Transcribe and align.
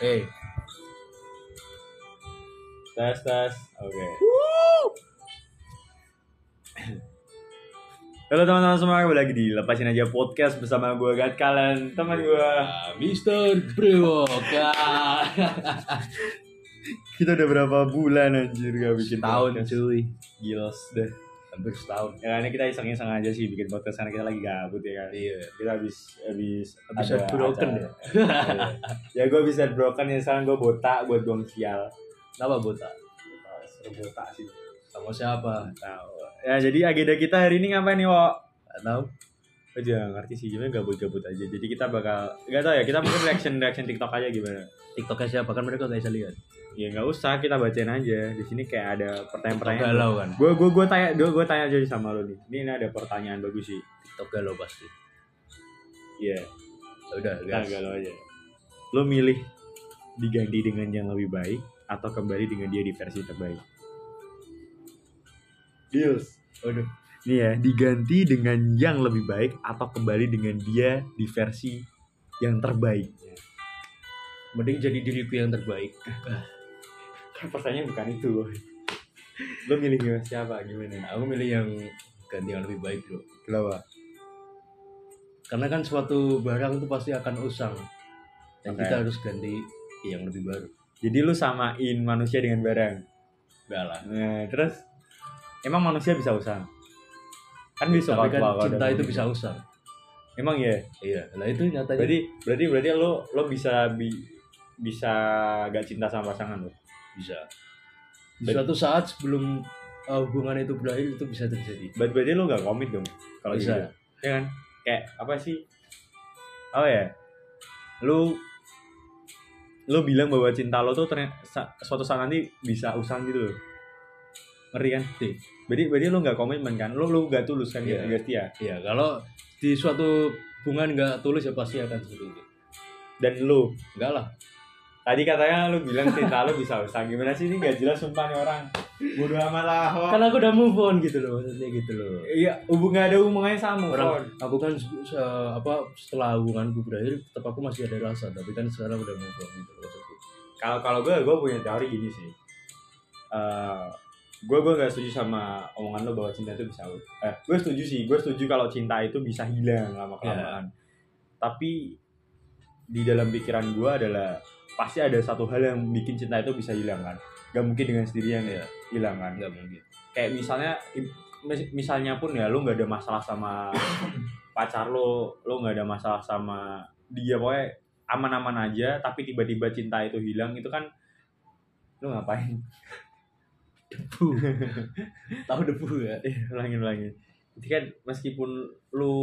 Eh, 0.00 0.24
Tes 2.96 3.18
tes. 3.22 3.52
Oke. 3.80 4.06
Halo 8.30 8.46
teman-teman 8.46 8.78
semua, 8.78 9.02
kembali 9.02 9.18
lagi 9.18 9.34
di 9.34 9.50
Lepasin 9.50 9.90
Aja 9.90 10.06
Podcast 10.06 10.62
bersama 10.62 10.94
gue 10.94 11.18
Gat 11.18 11.34
kalian 11.34 11.92
teman 11.92 12.16
gue. 12.16 12.38
ah, 12.38 12.94
Mister 12.96 13.58
Brewok. 13.74 14.30
Ah. 14.54 15.26
Kita 17.20 17.36
udah 17.36 17.48
berapa 17.50 17.78
bulan 17.90 18.32
anjir 18.32 18.72
gak 18.72 18.96
bikin 18.96 19.18
Tahun 19.20 19.52
podcast. 19.52 19.68
cuy. 19.68 20.00
Gils 20.40 20.80
deh. 20.96 21.10
Hampir 21.50 21.74
setahun. 21.74 22.14
Ya 22.22 22.38
ini 22.38 22.48
kita 22.54 22.64
iseng-iseng 22.70 23.10
aja 23.10 23.30
sih 23.34 23.50
bikin 23.50 23.66
podcast 23.66 23.98
karena 23.98 24.10
kita 24.14 24.24
lagi 24.30 24.40
gabut 24.40 24.82
ya 24.86 24.94
kan. 25.02 25.08
Iya. 25.10 25.38
Kita 25.58 25.70
habis 25.74 25.96
habis 26.22 26.68
Habis 26.86 27.06
ada 27.10 27.14
heartbroken 27.26 27.68
acara. 27.74 27.90
ya 29.10 29.24
gue 29.32 29.40
bisa 29.42 29.62
broken 29.74 30.06
ya 30.06 30.18
sekarang 30.22 30.46
gue 30.46 30.54
botak 30.54 31.10
buat 31.10 31.26
buang 31.26 31.42
sial. 31.44 31.90
Kenapa 32.38 32.62
botak? 32.62 32.94
Seru 33.66 33.90
botak 33.98 34.30
sih. 34.38 34.46
Sama 34.86 35.10
siapa? 35.10 35.70
Tahu. 35.74 36.10
Ya 36.46 36.56
jadi 36.56 36.94
agenda 36.94 37.14
kita 37.14 37.36
hari 37.36 37.58
ini 37.60 37.74
ngapain 37.74 37.98
nih, 38.00 38.08
Wok? 38.08 38.32
Gak 38.70 38.80
tahu. 38.86 39.02
Gue 39.70 39.82
juga 39.86 39.98
gak 40.02 40.10
ngerti 40.18 40.34
sih, 40.34 40.48
cuma 40.50 40.66
gabut-gabut 40.66 41.22
aja. 41.22 41.44
Jadi 41.46 41.66
kita 41.66 41.86
bakal, 41.86 42.34
gak 42.50 42.62
tau 42.64 42.74
ya, 42.74 42.82
kita 42.82 42.98
mungkin 42.98 43.22
reaction-reaction 43.22 43.86
TikTok 43.86 44.10
aja 44.10 44.26
gimana. 44.30 44.62
TikToknya 44.98 45.28
siapa 45.30 45.50
kan 45.54 45.62
mereka 45.62 45.86
gak 45.86 46.00
bisa 46.02 46.10
lihat. 46.10 46.34
Ya 46.78 46.86
nggak 46.94 47.06
usah, 47.06 47.42
kita 47.42 47.58
bacain 47.58 47.90
aja. 47.90 48.30
Di 48.30 48.44
sini 48.46 48.62
kayak 48.64 48.86
ada 48.98 49.08
pertanyaan-pertanyaan. 49.28 49.86
galau 49.90 50.10
kan. 50.16 50.28
Gue 50.38 50.50
gue 50.54 50.68
gue 50.70 50.86
tanya, 50.86 51.08
gue 51.18 51.28
gue 51.28 51.44
tanya 51.44 51.64
aja 51.66 51.76
sama 51.86 52.14
lo 52.14 52.22
nih. 52.22 52.38
Ini, 52.46 52.56
ini 52.62 52.70
ada 52.70 52.86
pertanyaan 52.94 53.42
bagus 53.42 53.66
sih. 53.68 53.80
TikTok 54.06 54.28
galau 54.30 54.54
pasti. 54.54 54.86
Iya, 56.20 56.38
Ya 57.10 57.14
Udah, 57.18 57.34
guys. 57.42 57.66
galau 57.66 57.90
aja. 57.98 58.12
Lo 58.94 59.02
milih 59.02 59.38
diganti 60.20 60.58
dengan 60.62 60.88
yang 60.94 61.06
lebih 61.10 61.26
baik 61.26 61.60
atau 61.90 62.06
kembali 62.12 62.44
dengan 62.46 62.68
dia 62.70 62.82
di 62.86 62.92
versi 62.94 63.20
terbaik? 63.26 63.58
Deals. 65.90 66.38
Waduh. 66.62 66.86
Nih 67.26 67.36
ya, 67.36 67.50
diganti 67.58 68.24
dengan 68.24 68.78
yang 68.78 69.02
lebih 69.02 69.26
baik 69.26 69.52
atau 69.60 69.90
kembali 69.90 70.30
dengan 70.30 70.56
dia 70.56 71.02
di 71.18 71.26
versi 71.26 71.82
yang 72.40 72.62
terbaik. 72.62 73.10
Mending 74.56 74.78
jadi 74.80 74.98
diriku 75.02 75.34
yang 75.36 75.50
terbaik. 75.52 75.92
Pertanyaan 77.48 77.88
bukan 77.88 78.06
itu. 78.12 78.32
Lo 79.72 79.74
milih 79.80 79.96
gimana? 79.96 80.20
siapa? 80.20 80.60
Gimana? 80.68 81.00
Aku 81.16 81.24
milih 81.24 81.48
yang 81.48 81.68
ganti 82.28 82.50
yang 82.52 82.62
lebih 82.68 82.78
baik 82.84 83.00
bro. 83.08 83.20
Kenapa? 83.48 83.80
Karena 85.48 85.66
kan 85.66 85.80
suatu 85.80 86.44
barang 86.44 86.78
itu 86.78 86.86
pasti 86.86 87.10
akan 87.16 87.34
usang. 87.42 87.74
Dan 88.60 88.76
Oke. 88.76 88.84
kita 88.84 88.94
harus 89.00 89.16
ganti 89.24 89.56
yang 90.04 90.28
lebih 90.28 90.44
baru. 90.44 90.68
Jadi 91.00 91.18
lu 91.24 91.32
samain 91.32 91.96
manusia 92.04 92.44
dengan 92.44 92.60
barang. 92.60 92.94
Enggak 93.66 93.84
lah. 93.88 94.00
Nah, 94.04 94.44
terus 94.52 94.76
emang 95.64 95.80
manusia 95.80 96.12
bisa 96.12 96.36
usang? 96.36 96.68
Kan 97.72 97.88
bisa 97.88 98.12
Tapi 98.12 98.36
kan 98.36 98.42
cinta 98.68 98.86
itu 98.92 99.02
bisa 99.08 99.24
usang. 99.24 99.56
Emang 100.36 100.60
ya. 100.60 100.76
Iya, 101.00 101.24
lah 101.34 101.48
itu 101.48 101.66
nyatanya. 101.72 101.98
Berarti 101.98 102.18
berarti 102.44 102.64
berarti 102.68 102.88
lo 102.94 103.24
lo 103.32 103.42
bisa 103.48 103.88
bi, 103.96 104.12
bisa 104.76 105.12
gak 105.72 105.84
cinta 105.88 106.06
sama 106.06 106.30
pasangan 106.30 106.60
lo. 106.68 106.70
Bisa. 107.20 107.38
Di 108.40 108.48
suatu 108.56 108.72
saat 108.72 109.04
sebelum 109.12 109.60
uh, 110.08 110.20
hubungan 110.26 110.56
itu 110.58 110.72
berakhir 110.74 111.14
itu 111.14 111.24
bisa 111.28 111.44
terjadi. 111.46 111.92
Berarti, 111.94 112.12
berarti 112.16 112.32
lo 112.32 112.44
gak 112.48 112.64
komit 112.64 112.88
dong 112.88 113.06
kalau 113.44 113.54
Bisa. 113.54 113.76
gitu. 113.76 113.88
Ya 114.24 114.30
kan? 114.40 114.44
Kayak 114.80 115.02
apa 115.20 115.32
sih? 115.36 115.56
Apa 116.72 116.86
ya? 116.88 117.04
Lu 118.02 118.34
lu 119.90 119.98
bilang 120.06 120.30
bahwa 120.30 120.54
cinta 120.54 120.80
lo 120.80 120.94
tuh 120.94 121.04
ternyata 121.10 121.42
suatu 121.82 122.06
saat 122.06 122.24
nanti 122.24 122.46
bisa 122.64 122.94
usang 122.96 123.26
gitu 123.28 123.50
loh. 123.50 123.56
Ngerti 124.72 124.88
kan? 124.94 125.02
Iya. 125.20 125.32
Berarti 125.66 125.84
berarti 125.90 126.06
lo 126.08 126.18
gak 126.24 126.38
komitmen 126.38 126.74
kan? 126.80 126.90
Lo 126.96 127.04
lo 127.10 127.28
gak 127.28 127.44
tulus 127.44 127.74
kan? 127.74 127.84
Iya. 127.84 128.06
Gak 128.06 128.24
setia. 128.24 128.44
Iya, 128.62 128.76
kalau 128.80 129.20
di 129.60 129.76
suatu 129.76 130.32
hubungan 130.64 130.92
nggak 130.96 131.14
tulus 131.24 131.44
ya 131.44 131.52
pasti 131.52 131.80
akan 131.80 131.98
seperti 132.00 132.24
itu. 132.24 132.42
Dan 133.20 133.32
lo 133.44 133.76
Enggak 133.96 134.12
lah. 134.16 134.26
Tadi 135.00 135.22
katanya 135.24 135.68
lo 135.68 135.80
bilang 135.80 136.08
cinta 136.10 136.44
lo 136.44 136.52
bisa 136.52 136.80
usang. 136.80 137.06
Gimana 137.06 137.32
sih 137.32 137.46
ini 137.46 137.56
gak 137.56 137.76
jelas 137.76 137.96
sumpah 137.96 138.28
nih 138.28 138.38
orang. 138.38 138.62
Bodoh 139.16 139.40
amat 139.40 139.64
lah. 139.64 139.88
Kan 140.12 140.20
aku 140.20 140.36
udah 140.36 140.52
move 140.52 140.76
on 140.76 141.00
gitu 141.00 141.18
loh, 141.18 141.40
maksudnya 141.40 141.68
gitu 141.70 141.92
loh. 141.96 142.20
Iya, 142.22 142.52
hubung 142.68 142.92
gak 142.92 143.08
ada 143.08 143.16
hubungannya 143.18 143.56
sama 143.56 143.88
Orang 143.88 144.08
orang. 144.14 144.26
aku 144.36 144.56
kan 144.56 144.72
se- 144.76 145.16
apa 145.50 145.72
setelah 145.94 146.36
hubunganku 146.36 146.84
berakhir 146.84 147.16
tetap 147.16 147.44
aku 147.46 147.64
masih 147.64 147.88
ada 147.88 147.96
rasa, 148.06 148.28
tapi 148.28 148.52
kan 148.52 148.68
sekarang 148.68 148.96
udah 148.96 149.14
move 149.14 149.36
on 149.36 149.48
gitu 149.50 149.70
loh 149.72 149.80
maksudku. 149.82 150.14
Kalau 150.56 150.78
kalau 150.80 151.00
gue 151.00 151.14
gue 151.16 151.36
punya 151.38 151.58
teori 151.58 151.86
gini 151.88 152.08
sih. 152.08 152.28
Eh 153.30 153.84
gue 154.40 154.56
gue 154.56 154.72
gak 154.72 154.88
setuju 154.88 155.10
sama 155.14 155.68
omongan 155.74 156.08
lo 156.08 156.12
bahwa 156.14 156.32
cinta 156.32 156.52
itu 156.52 156.64
bisa 156.64 156.88
eh 157.20 157.34
gue 157.38 157.56
setuju 157.56 157.82
sih 157.84 158.08
gue 158.08 158.16
setuju 158.16 158.48
kalau 158.48 158.72
cinta 158.72 158.96
itu 159.00 159.20
bisa 159.20 159.44
hilang 159.44 159.92
lama 159.92 160.16
kelamaan 160.16 160.64
tapi 161.36 161.92
di 162.82 163.04
dalam 163.04 163.28
pikiran 163.28 163.68
gue 163.70 163.84
adalah 163.86 164.40
pasti 164.74 164.98
ada 164.98 165.18
satu 165.18 165.44
hal 165.46 165.60
yang 165.60 165.78
bikin 165.90 166.14
cinta 166.14 166.38
itu 166.38 166.52
bisa 166.52 166.72
hilang 166.72 167.00
kan 167.00 167.16
gak 167.50 167.62
mungkin 167.62 167.84
dengan 167.84 168.04
sendirinya 168.04 168.40
Iya. 168.42 168.64
hilang 168.90 169.16
kan 169.16 169.32
Enggak 169.34 169.52
mungkin. 169.52 169.80
kayak 170.10 170.30
misalnya 170.32 170.72
misalnya 171.72 172.12
pun 172.16 172.30
ya 172.32 172.46
lo 172.46 172.60
nggak 172.60 172.76
ada 172.76 172.86
masalah 172.86 173.18
sama 173.18 173.72
pacar 174.56 174.86
lo 174.86 175.34
lo 175.42 175.54
nggak 175.58 175.74
ada 175.74 175.84
masalah 175.84 176.20
sama 176.20 176.82
dia 177.08 177.36
pokoknya 177.36 177.74
aman-aman 178.06 178.68
aja 178.68 178.98
tapi 178.98 179.22
tiba-tiba 179.22 179.70
cinta 179.70 180.02
itu 180.02 180.18
hilang 180.18 180.52
itu 180.52 180.66
kan 180.66 180.84
lo 182.00 182.10
ngapain 182.10 182.58
Debu. 183.90 184.38
Tahu 185.50 185.60
debu 185.64 185.86
ya? 186.00 186.14
eh 186.22 186.34
ulangin 186.48 186.78
ulangin 186.78 187.12
jadi 187.58 187.66
kan 187.68 187.82
meskipun 188.06 188.50
lu 188.92 189.14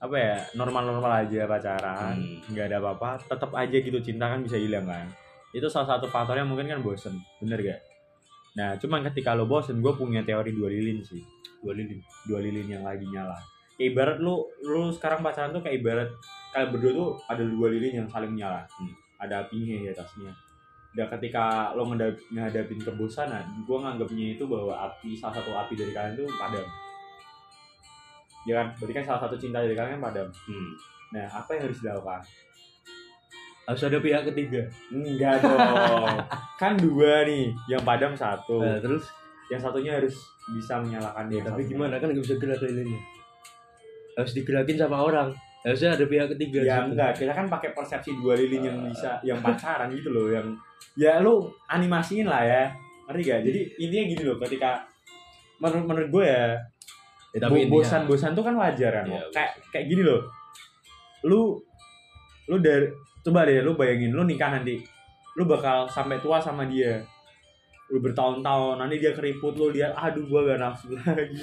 apa 0.00 0.16
ya 0.16 0.36
normal-normal 0.56 1.28
aja 1.28 1.44
pacaran 1.44 2.16
Hmm. 2.16 2.40
nggak 2.48 2.66
ada 2.72 2.76
apa-apa 2.80 3.20
tetap 3.20 3.52
aja 3.52 3.76
gitu 3.76 4.00
cinta 4.00 4.32
kan 4.32 4.40
bisa 4.40 4.56
hilang 4.56 4.88
kan. 4.88 5.06
Itu 5.52 5.68
salah 5.68 5.98
satu 5.98 6.08
faktornya 6.08 6.48
mungkin 6.48 6.72
kan 6.72 6.80
bosen 6.80 7.20
bener 7.38 7.60
gak 7.60 7.80
nah 8.50 8.74
cuman 8.74 9.06
ketika 9.06 9.30
lo 9.36 9.46
bosen 9.46 9.78
gue 9.78 9.92
punya 9.94 10.24
teori 10.24 10.50
dua 10.56 10.72
lilin 10.72 11.04
sih. 11.04 11.20
Dua 11.60 11.76
lilin. 11.76 12.00
dua 12.24 12.40
lilin 12.40 12.66
yang 12.66 12.82
lagi 12.82 13.04
nyala. 13.06 13.36
Kayak 13.76 13.88
ibarat 13.92 14.18
lu 14.24 14.48
lu 14.64 14.88
sekarang 14.90 15.20
pacaran 15.20 15.52
tuh 15.52 15.62
kayak 15.62 15.84
ibarat 15.84 16.10
kalian 16.56 16.68
berdua 16.72 16.92
tuh 16.96 17.08
ada 17.28 17.42
dua 17.44 17.68
lilin 17.70 17.92
yang 18.02 18.08
saling 18.08 18.32
nyala. 18.34 18.64
Hmm. 18.80 18.96
ada 19.20 19.44
apinya 19.44 19.76
di 19.76 19.92
atasnya. 19.92 20.32
Dan 20.96 21.06
ketika 21.06 21.70
lo 21.76 21.86
ngedap, 21.86 22.16
kebosanan 22.66 23.44
gue 23.68 23.76
nganggapnya 23.78 24.34
itu 24.34 24.48
bahwa 24.48 24.74
api 24.90 25.12
salah 25.12 25.38
satu 25.38 25.52
api 25.54 25.76
dari 25.76 25.92
kalian 25.92 26.18
tuh 26.18 26.26
padam 26.40 26.64
ya 28.42 28.54
kan 28.54 28.66
berarti 28.74 28.92
kan 28.92 29.04
salah 29.04 29.20
satu 29.22 29.36
cinta 29.36 29.58
dari 29.58 29.72
kalian 29.72 29.96
kan 29.96 30.02
padam 30.02 30.28
Hmm. 30.44 30.72
nah 31.10 31.26
apa 31.30 31.50
yang 31.52 31.62
harus 31.64 31.78
dilakukan 31.78 32.22
Harus 33.62 33.82
ada 33.84 33.98
pihak 33.98 34.22
ketiga. 34.26 34.66
enggak 34.90 35.38
dong 35.40 36.16
kan 36.60 36.74
dua 36.74 37.22
nih 37.22 37.54
yang 37.66 37.78
padam 37.80 38.12
satu 38.12 38.58
Nah, 38.58 38.78
terus 38.78 39.06
yang 39.46 39.58
satunya 39.58 39.94
harus 39.94 40.14
bisa 40.48 40.78
menyalakan 40.78 41.26
ya, 41.26 41.36
yang 41.36 41.44
tapi 41.44 41.62
satunya. 41.62 41.70
gimana 41.70 41.94
kan 41.96 42.06
nggak 42.08 42.24
bisa 42.24 42.34
gerak 42.36 42.58
lilinnya. 42.60 43.00
Harus 44.12 44.32
digerakin 44.32 44.76
sama 44.76 44.96
orang. 45.00 45.28
Harusnya 45.60 45.92
ada 45.92 46.04
pihak 46.04 46.26
ketiga. 46.30 46.58
ya 46.58 46.64
di 46.64 46.70
situ. 46.72 46.90
enggak 46.90 47.10
kita 47.14 47.32
kan 47.32 47.46
pakai 47.46 47.70
persepsi 47.70 48.10
dua 48.16 48.34
lilin 48.34 48.62
yang 48.64 48.76
Ah. 48.76 48.86
bisa 48.88 49.10
yang 49.22 49.38
pacaran 49.38 49.88
gitu 49.92 50.08
loh 50.08 50.26
yang 50.28 50.46
ya 50.96 51.20
lu 51.20 51.38
animasiin 51.68 52.24
lah 52.24 52.42
ya 52.42 52.64
ngerti 53.06 53.22
gak 53.24 53.40
jadi 53.44 53.60
intinya 53.76 54.04
gini 54.08 54.22
loh 54.24 54.36
ketika 54.40 54.82
menurut 55.58 55.84
menurut 55.84 56.08
gue 56.10 56.24
ya 56.24 56.46
Ya, 57.30 57.38
tapi 57.40 57.50
bo- 57.52 57.58
intinya- 57.60 57.74
bosan 57.78 58.02
bosan 58.04 58.30
tuh 58.32 58.42
kan 58.42 58.54
wajar 58.54 58.90
kan 58.92 59.04
Mo. 59.06 59.18
kayak 59.30 59.52
kayak 59.70 59.86
gini 59.86 60.02
loh. 60.02 60.26
Lu 61.22 61.54
lu 62.46 62.56
dari 62.58 62.90
coba 63.20 63.44
deh 63.44 63.60
lu 63.60 63.72
bayangin 63.72 64.10
lu 64.10 64.24
nikah 64.24 64.50
nanti 64.50 64.80
lu 65.32 65.44
bakal 65.44 65.86
sampai 65.86 66.18
tua 66.18 66.38
sama 66.38 66.64
dia. 66.64 66.98
Lu 67.86 67.98
bertahun-tahun 67.98 68.78
nanti 68.78 68.98
dia 68.98 69.10
keriput 69.10 69.54
lu 69.54 69.70
dia 69.70 69.90
aduh 69.92 70.22
gua 70.24 70.42
gak 70.44 70.58
nafsu 70.58 70.90
lagi. 70.96 71.38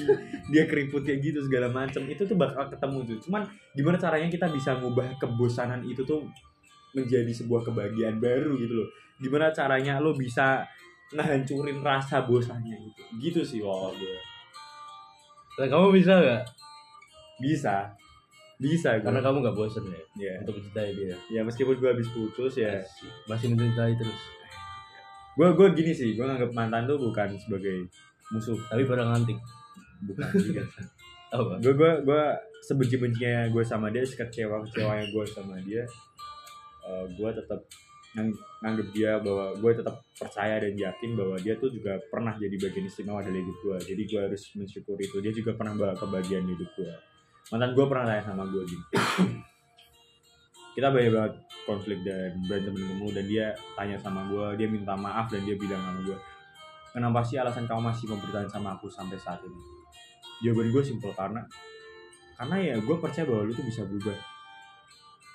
Dia 0.48 0.64
keriput 0.64 1.02
kayak 1.02 1.20
gitu 1.22 1.40
segala 1.42 1.68
macem. 1.68 2.04
Itu 2.06 2.24
tuh 2.24 2.36
bakal 2.36 2.68
ketemu 2.68 3.04
tuh. 3.06 3.18
Cuman 3.22 3.44
gimana 3.72 3.96
caranya 3.96 4.28
kita 4.28 4.48
bisa 4.48 4.76
ngubah 4.76 5.16
kebosanan 5.18 5.84
itu 5.84 6.04
tuh 6.04 6.24
menjadi 6.90 7.30
sebuah 7.30 7.64
kebahagiaan 7.64 8.18
baru 8.18 8.56
gitu 8.56 8.74
loh. 8.76 8.90
Gimana 9.18 9.52
caranya 9.52 9.98
lu 9.98 10.12
bisa 10.12 10.64
ngehancurin 11.10 11.80
rasa 11.80 12.22
bosannya 12.22 12.76
itu? 12.78 13.02
Gitu 13.22 13.40
sih 13.42 13.60
kalau 13.60 13.92
gue 13.94 14.16
Nah, 15.58 15.68
kamu 15.68 15.86
bisa 15.92 16.14
nggak? 16.16 16.44
bisa 17.38 17.76
bisa 18.58 18.90
gue 18.96 19.06
Karena 19.06 19.22
kamu 19.22 19.38
nggak 19.40 19.54
bosan 19.54 19.86
ya 19.86 20.02
ya 20.18 20.34
untuk 20.42 20.58
mencintai 20.58 20.90
dia. 20.92 21.14
ya 21.30 21.42
meskipun 21.42 21.78
gue 21.78 21.86
habis 21.88 22.10
putus 22.10 22.58
ya 22.58 22.82
Masih 23.28 23.54
mencintai 23.54 23.94
terus. 23.94 24.18
gue 25.34 25.48
gue 25.48 25.68
gini 25.72 25.92
sih 25.92 26.10
gue 26.14 26.24
nganggap 26.24 26.50
mantan 26.52 26.86
tuh 26.86 26.98
bukan 26.98 27.30
sebagai 27.36 27.86
musuh 28.28 28.58
Tapi 28.64 28.82
barang 28.84 29.10
antik. 29.12 29.38
bukan 30.04 30.26
juga 30.36 30.66
Apa? 31.38 31.60
gue 31.60 31.74
gue 31.76 31.92
gue 32.04 32.24
sebenci 32.60 32.98
bencinya 32.98 33.46
gue 33.48 33.62
sama 33.62 33.90
dia 33.90 34.02
sekecewa 34.02 34.64
kecewanya 34.64 35.06
gue 35.06 35.24
sama 35.28 35.54
dia 35.60 35.86
gue 37.08 37.30
tetap 37.32 37.62
ngang- 38.18 38.40
nganggep 38.66 38.88
dia 38.90 39.22
bahwa 39.22 39.54
gue 39.54 39.72
tetap 39.78 40.02
percaya 40.18 40.58
dan 40.58 40.74
yakin 40.74 41.14
bahwa 41.14 41.38
dia 41.38 41.54
tuh 41.62 41.70
juga 41.70 42.02
pernah 42.10 42.34
jadi 42.34 42.58
bagian 42.58 42.90
istimewa 42.90 43.22
dari 43.22 43.46
hidup 43.46 43.58
gue. 43.62 43.78
Jadi 43.94 44.02
gue 44.10 44.20
harus 44.26 44.42
mensyukuri 44.58 45.06
itu. 45.06 45.18
Dia 45.22 45.34
juga 45.38 45.54
pernah 45.54 45.78
bawa 45.78 45.94
kebahagiaan 45.94 46.50
hidup 46.50 46.70
gue. 46.74 46.94
Mantan 47.48 47.72
gue 47.72 47.86
pernah 47.88 48.06
tanya 48.12 48.24
sama 48.28 48.44
gue 48.52 48.60
gini 48.68 48.84
kita 50.78 50.94
banyak 50.94 51.10
banget 51.10 51.34
konflik 51.66 52.00
dan 52.06 52.38
berantem 52.46 52.76
ketemu 52.78 53.08
dan 53.10 53.26
dia 53.26 53.46
tanya 53.74 53.98
sama 53.98 54.30
gue 54.30 54.46
dia 54.62 54.68
minta 54.70 54.94
maaf 54.94 55.26
dan 55.32 55.42
dia 55.48 55.58
bilang 55.58 55.82
sama 55.82 56.06
gue 56.06 56.18
kenapa 56.92 57.24
sih 57.24 57.40
alasan 57.40 57.66
kamu 57.66 57.88
masih 57.88 58.06
mau 58.12 58.20
bertahan 58.22 58.46
sama 58.52 58.78
aku 58.78 58.92
sampai 58.92 59.18
saat 59.18 59.42
ini? 59.42 59.58
Jawaban 60.46 60.70
gue 60.70 60.84
simpel 60.86 61.10
karena 61.18 61.42
karena 62.38 62.56
ya 62.62 62.76
gue 62.78 62.96
percaya 63.02 63.26
bahwa 63.26 63.50
lu 63.50 63.54
tuh 63.58 63.66
bisa 63.66 63.82
berubah 63.90 64.14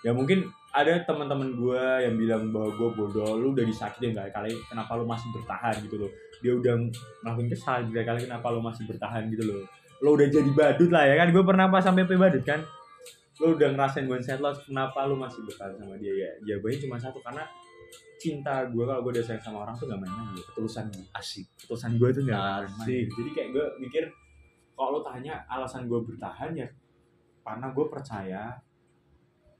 ya 0.02 0.10
mungkin 0.10 0.50
ada 0.72 1.04
teman-teman 1.04 1.52
gue 1.54 1.84
yang 2.02 2.16
bilang 2.16 2.48
bahwa 2.48 2.72
gue 2.74 2.88
bodoh 2.96 3.36
lu 3.36 3.52
udah 3.52 3.62
disakitin 3.62 4.16
kali-kali 4.16 4.56
kenapa 4.66 4.96
lu 4.96 5.04
masih 5.04 5.28
bertahan 5.30 5.76
gitu 5.84 5.96
loh. 6.00 6.10
Dia 6.40 6.52
udah 6.56 6.74
ngelakuin 7.22 7.48
kesalahan 7.52 7.84
kali-kali 7.92 8.20
kenapa 8.26 8.46
lu 8.50 8.60
masih 8.64 8.82
bertahan 8.88 9.22
gitu 9.28 9.44
loh. 9.46 9.62
Lo 10.00 10.16
udah 10.16 10.26
jadi 10.32 10.50
badut 10.50 10.90
lah 10.90 11.04
ya 11.06 11.14
kan? 11.20 11.28
Gue 11.30 11.44
pernah 11.44 11.68
pas 11.68 11.84
sampai 11.84 12.08
badut 12.08 12.42
kan? 12.42 12.64
Lo 13.38 13.52
udah 13.52 13.68
ngerasain 13.76 14.08
one 14.08 14.24
set 14.24 14.40
loss 14.40 14.64
kenapa 14.64 15.04
lu 15.04 15.14
masih 15.20 15.44
bertahan 15.44 15.76
sama 15.76 15.94
dia? 16.00 16.12
Ya 16.16 16.30
jawabannya 16.48 16.78
cuma 16.88 16.96
satu 16.96 17.20
karena 17.20 17.44
cinta 18.16 18.64
gue 18.72 18.84
kalau 18.88 19.00
gue 19.04 19.12
udah 19.20 19.24
sayang 19.28 19.44
sama 19.44 19.68
orang 19.68 19.76
tuh 19.76 19.92
gak 19.92 20.00
main-main 20.00 20.32
gitu. 20.32 20.48
Ketulusan 20.56 20.88
asik. 21.12 21.46
Ketulusan 21.62 22.00
gue 22.00 22.08
tuh 22.16 22.22
gak 22.24 22.40
main-main. 22.40 22.86
Asik. 22.88 23.06
jadi 23.12 23.30
kayak 23.36 23.48
gue 23.52 23.66
mikir 23.84 24.04
kalau 24.72 24.98
lo 24.98 25.00
tanya 25.04 25.44
alasan 25.52 25.84
gue 25.84 26.00
bertahan 26.00 26.56
ya 26.56 26.68
karena 27.44 27.66
gue 27.76 27.86
percaya 27.92 28.56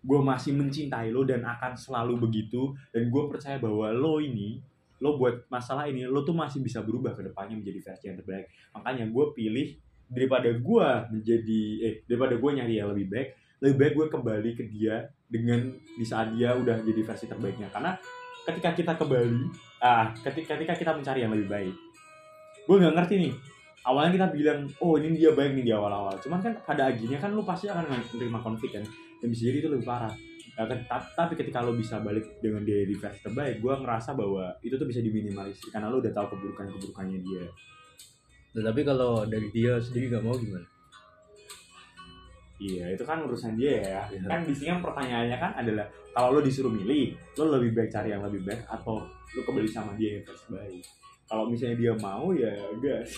gue 0.03 0.19
masih 0.19 0.53
mencintai 0.59 1.15
lo 1.15 1.23
dan 1.23 1.47
akan 1.47 1.79
selalu 1.79 2.19
begitu. 2.27 2.75
Dan 2.91 3.09
gue 3.09 3.23
percaya 3.31 3.57
bahwa 3.63 3.89
lo 3.95 4.19
ini 4.19 4.59
lo 5.03 5.19
buat 5.19 5.47
masalah 5.51 5.91
ini 5.91 6.07
lo 6.07 6.23
tuh 6.23 6.35
masih 6.35 6.63
bisa 6.63 6.83
berubah 6.83 7.15
ke 7.15 7.27
depannya 7.27 7.59
menjadi 7.59 7.81
versi 7.91 8.05
yang 8.11 8.19
terbaik. 8.19 8.47
Makanya 8.75 9.05
gue 9.11 9.25
pilih 9.35 9.69
daripada 10.07 10.51
gue 10.51 10.89
menjadi 11.11 11.63
eh 11.83 11.95
daripada 12.07 12.35
gue 12.37 12.51
nyari 12.53 12.75
yang 12.79 12.91
lebih 12.93 13.09
baik 13.09 13.29
lebih 13.63 13.77
baik 13.79 13.93
gue 13.95 14.07
kembali 14.11 14.51
ke 14.59 14.65
dia 14.69 15.07
dengan 15.31 15.71
di 15.73 16.05
saat 16.05 16.35
dia 16.35 16.53
udah 16.53 16.83
jadi 16.83 17.01
versi 17.03 17.27
terbaiknya. 17.31 17.71
Karena 17.71 17.95
ketika 18.43 18.71
kita 18.75 18.93
kembali 18.99 19.39
ah 19.83 20.11
ketika, 20.15 20.59
ketika 20.59 20.75
kita 20.79 20.93
mencari 20.99 21.23
yang 21.23 21.33
lebih 21.35 21.49
baik 21.51 21.75
gue 22.67 22.77
nggak 22.79 22.95
ngerti 22.95 23.15
nih. 23.29 23.35
Awalnya 23.83 24.15
kita 24.15 24.29
bilang 24.31 24.61
oh 24.79 24.95
ini 24.95 25.19
dia 25.19 25.35
baik 25.35 25.59
nih 25.59 25.65
di 25.67 25.73
awal-awal. 25.75 26.15
Cuman 26.23 26.39
kan 26.39 26.55
pada 26.63 26.95
akhirnya 26.95 27.19
kan 27.19 27.35
lu 27.35 27.43
pasti 27.43 27.67
akan 27.67 27.91
menerima 27.91 28.39
konflik 28.39 28.79
kan 28.79 28.87
jadi 29.25 29.57
itu 29.59 29.71
lebih 29.71 29.87
parah. 29.87 30.11
Ya 30.53 30.69
ta- 30.69 31.09
tapi 31.17 31.33
ketika 31.33 31.65
lo 31.65 31.73
bisa 31.73 31.97
balik 31.99 32.39
dengan 32.39 32.61
dia 32.61 32.85
di 32.85 32.93
versi 32.93 33.25
terbaik 33.25 33.59
gue 33.59 33.73
ngerasa 33.73 34.13
bahwa 34.13 34.53
itu 34.61 34.75
tuh 34.75 34.85
bisa 34.85 35.01
diminimalisir 35.01 35.73
karena 35.73 35.89
lo 35.89 35.97
udah 35.97 36.13
tahu 36.13 36.37
keburukan-keburukannya 36.37 37.19
dia. 37.23 37.47
Nah, 38.53 38.69
tapi 38.69 38.85
kalau 38.85 39.25
dari 39.25 39.49
dia 39.49 39.81
sendiri 39.81 40.13
gak 40.13 40.21
mau 40.21 40.37
gimana? 40.37 40.69
Iya 42.61 42.95
itu 42.95 43.03
kan 43.03 43.25
urusan 43.25 43.57
dia 43.57 43.81
ya. 43.81 44.01
Iya. 44.07 44.29
kan 44.29 44.41
di 44.45 44.53
sini 44.55 44.69
kan 44.71 44.81
pertanyaannya 44.85 45.35
kan 45.35 45.53
adalah 45.57 45.87
kalau 46.13 46.37
lo 46.37 46.41
disuruh 46.45 46.71
milih 46.71 47.11
lo 47.35 47.59
lebih 47.59 47.75
baik 47.75 47.91
cari 47.91 48.13
yang 48.13 48.23
lebih 48.23 48.45
baik 48.45 48.63
atau 48.69 49.03
lo 49.03 49.41
kembali 49.43 49.67
sama 49.67 49.97
dia 49.97 50.21
yang 50.21 50.25
versi 50.29 50.47
baik? 50.53 50.85
Kalau 51.27 51.49
misalnya 51.49 51.81
dia 51.81 51.93
mau 51.97 52.29
ya 52.31 52.53
gas 52.79 53.09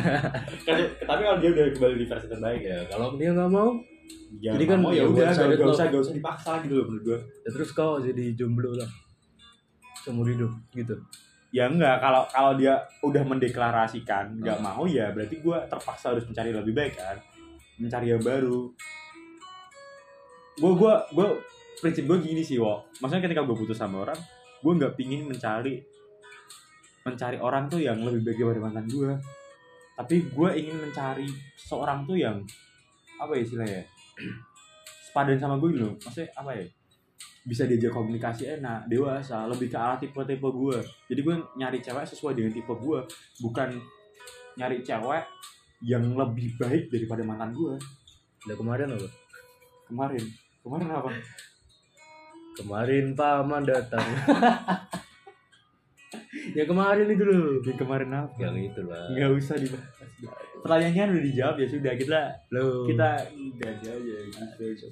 Kan- 0.66 0.90
tapi 0.96 1.20
kalau 1.22 1.38
dia 1.38 1.50
udah 1.52 1.64
kembali 1.70 1.96
di 2.00 2.06
versi 2.08 2.26
terbaik 2.26 2.60
ya 2.64 2.72
ya. 2.72 2.84
Kalau 2.88 3.14
dia 3.14 3.30
nggak 3.30 3.50
mau 3.52 3.70
ya 4.38 4.54
Jadi 4.54 4.64
kan 4.68 4.78
mau 4.78 4.94
ya 4.94 5.02
ya 5.02 5.10
udah 5.10 5.26
gak, 5.26 5.58
gak 5.58 5.58
love. 5.58 5.74
usah 5.74 5.86
gak 5.90 6.02
usah 6.06 6.14
dipaksa 6.14 6.50
gitu 6.62 6.74
loh 6.78 6.84
menurut 6.86 7.02
gue 7.02 7.18
ya 7.42 7.50
terus 7.50 7.70
kau 7.74 7.98
jadi 7.98 8.24
jomblo 8.38 8.70
lah. 8.78 8.86
Seumur 10.06 10.30
hidup 10.30 10.52
gitu. 10.70 10.94
Ya 11.50 11.66
enggak 11.66 11.98
kalau 11.98 12.22
kalau 12.30 12.54
dia 12.54 12.78
udah 13.02 13.26
mendeklarasikan 13.26 14.38
nggak 14.38 14.58
Hmm. 14.62 14.66
mau 14.70 14.86
ya 14.86 15.10
berarti 15.10 15.42
gue 15.42 15.56
terpaksa 15.66 16.14
harus 16.14 16.22
mencari 16.24 16.54
lebih 16.54 16.70
baik 16.76 16.94
kan. 16.94 17.18
Mencari 17.80 18.14
yang 18.14 18.22
baru. 18.22 18.70
Gue 20.54 20.72
gue 20.78 20.92
gue 21.10 21.28
prinsip 21.80 22.04
gue 22.06 22.18
gini 22.20 22.44
sih 22.44 22.60
wo. 22.60 22.86
Maksudnya 23.00 23.24
ketika 23.26 23.42
gue 23.42 23.56
putus 23.56 23.74
sama 23.74 24.06
orang 24.06 24.20
gue 24.60 24.72
nggak 24.76 24.92
pingin 24.94 25.24
mencari 25.24 25.80
mencari 27.00 27.40
orang 27.40 27.64
tuh 27.66 27.80
yang 27.80 27.96
lebih 28.04 28.20
baik 28.22 28.38
daripada 28.38 28.60
mantan 28.60 28.86
gue 28.86 29.12
tapi 29.96 30.28
gue 30.28 30.50
ingin 30.52 30.76
mencari 30.76 31.24
seorang 31.56 32.04
tuh 32.04 32.12
yang 32.12 32.44
apa 33.16 33.32
ya 33.36 33.40
istilahnya 33.40 33.82
sepadan 35.10 35.38
sama 35.40 35.58
gue 35.58 35.68
gitu 35.74 35.82
loh. 35.90 35.94
Maksudnya 35.98 36.30
apa 36.36 36.50
ya? 36.54 36.64
Bisa 37.40 37.64
diajak 37.64 37.92
komunikasi 37.96 38.60
enak 38.60 38.86
dewasa 38.86 39.48
lebih 39.48 39.72
ke 39.72 39.76
arah 39.76 39.98
tipe-tipe 39.98 40.48
gue. 40.48 40.78
Jadi 41.10 41.20
gue 41.20 41.34
nyari 41.58 41.78
cewek 41.80 42.04
sesuai 42.06 42.36
dengan 42.36 42.52
tipe 42.52 42.70
gue 42.70 43.00
bukan 43.42 43.68
nyari 44.60 44.84
cewek 44.84 45.24
yang 45.82 46.04
lebih 46.14 46.54
baik 46.60 46.92
daripada 46.92 47.22
mantan 47.24 47.56
gue. 47.56 47.74
Udah 48.46 48.56
kemarin 48.56 48.88
apa? 48.92 49.08
Kemarin. 49.88 50.24
Kemarin 50.60 50.88
apa? 50.92 51.10
Kemarin 52.60 53.04
paman 53.16 53.62
datang. 53.64 54.06
Ya 56.50 56.66
kemarin 56.66 57.06
itu 57.06 57.22
loh. 57.22 57.62
Yang 57.62 57.78
kemarin 57.78 58.10
apa? 58.10 58.34
Yang 58.42 58.74
itu 58.74 58.80
lah. 58.82 59.06
Nggak 59.14 59.30
usah 59.38 59.54
dibahas 59.54 59.99
pertanyaannya 60.62 61.16
udah 61.16 61.24
dijawab 61.24 61.56
ya 61.60 61.66
sudah 61.68 61.92
kita 61.96 62.20
lo 62.52 62.86
kita 62.86 63.08
udah 63.34 63.68
aja 63.72 63.92
gitu. 63.96 64.88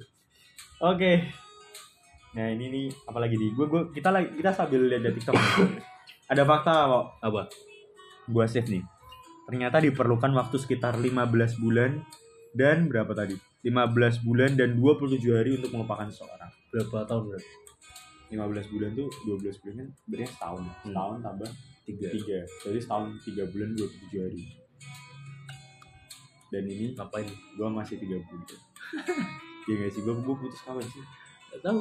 Oke. 0.79 1.27
Nah 2.35 2.45
ini 2.53 2.65
nih 2.69 2.85
apalagi 3.09 3.35
nih? 3.35 3.51
Gue 3.57 3.65
gue 3.65 3.81
kita 3.93 4.09
lagi 4.13 4.33
kita 4.37 4.53
sambil 4.53 4.85
lihat 4.85 5.01
di 5.05 5.11
tiktok. 5.17 5.35
Ada 6.31 6.43
fakta 6.45 6.73
kok 6.85 7.05
apa? 7.25 7.41
Gue 8.29 8.45
save 8.45 8.69
nih. 8.69 8.83
Ternyata 9.49 9.81
diperlukan 9.81 10.29
waktu 10.37 10.61
sekitar 10.61 11.01
15 11.01 11.57
bulan 11.57 12.05
dan 12.53 12.85
berapa 12.85 13.09
tadi? 13.17 13.33
15 13.65 14.25
bulan 14.25 14.53
dan 14.53 14.77
27 14.77 15.19
hari 15.33 15.57
untuk 15.57 15.73
melupakan 15.73 16.05
seseorang. 16.05 16.53
Berapa 16.69 17.09
tahun 17.09 17.33
berarti 17.33 17.53
15 18.29 18.71
bulan 18.77 18.89
tuh 18.93 19.09
12 19.25 19.61
bulan 19.65 19.75
kan 19.81 19.87
berarti 20.05 20.25
setahun. 20.29 20.61
Hmm. 20.61 20.75
setahun 20.85 21.17
tambah 21.25 21.49
tiga. 21.89 22.07
Tiga. 22.13 22.39
Jadi 22.45 22.79
setahun 22.79 23.07
tiga 23.25 23.43
bulan 23.49 23.69
27 23.73 24.21
hari 24.21 24.58
dan 26.49 26.63
ini 26.65 26.97
ngapain? 26.97 27.29
Gue 27.57 27.69
masih 27.69 28.01
tiga 28.01 28.17
bulan 28.25 28.59
ya 29.69 29.73
nggak 29.77 29.91
sih? 29.93 30.01
Gue 30.01 30.13
gue 30.17 30.35
putus 30.35 30.61
kapan 30.65 30.85
sih? 30.89 31.03
Gak 31.53 31.61
tahu. 31.61 31.79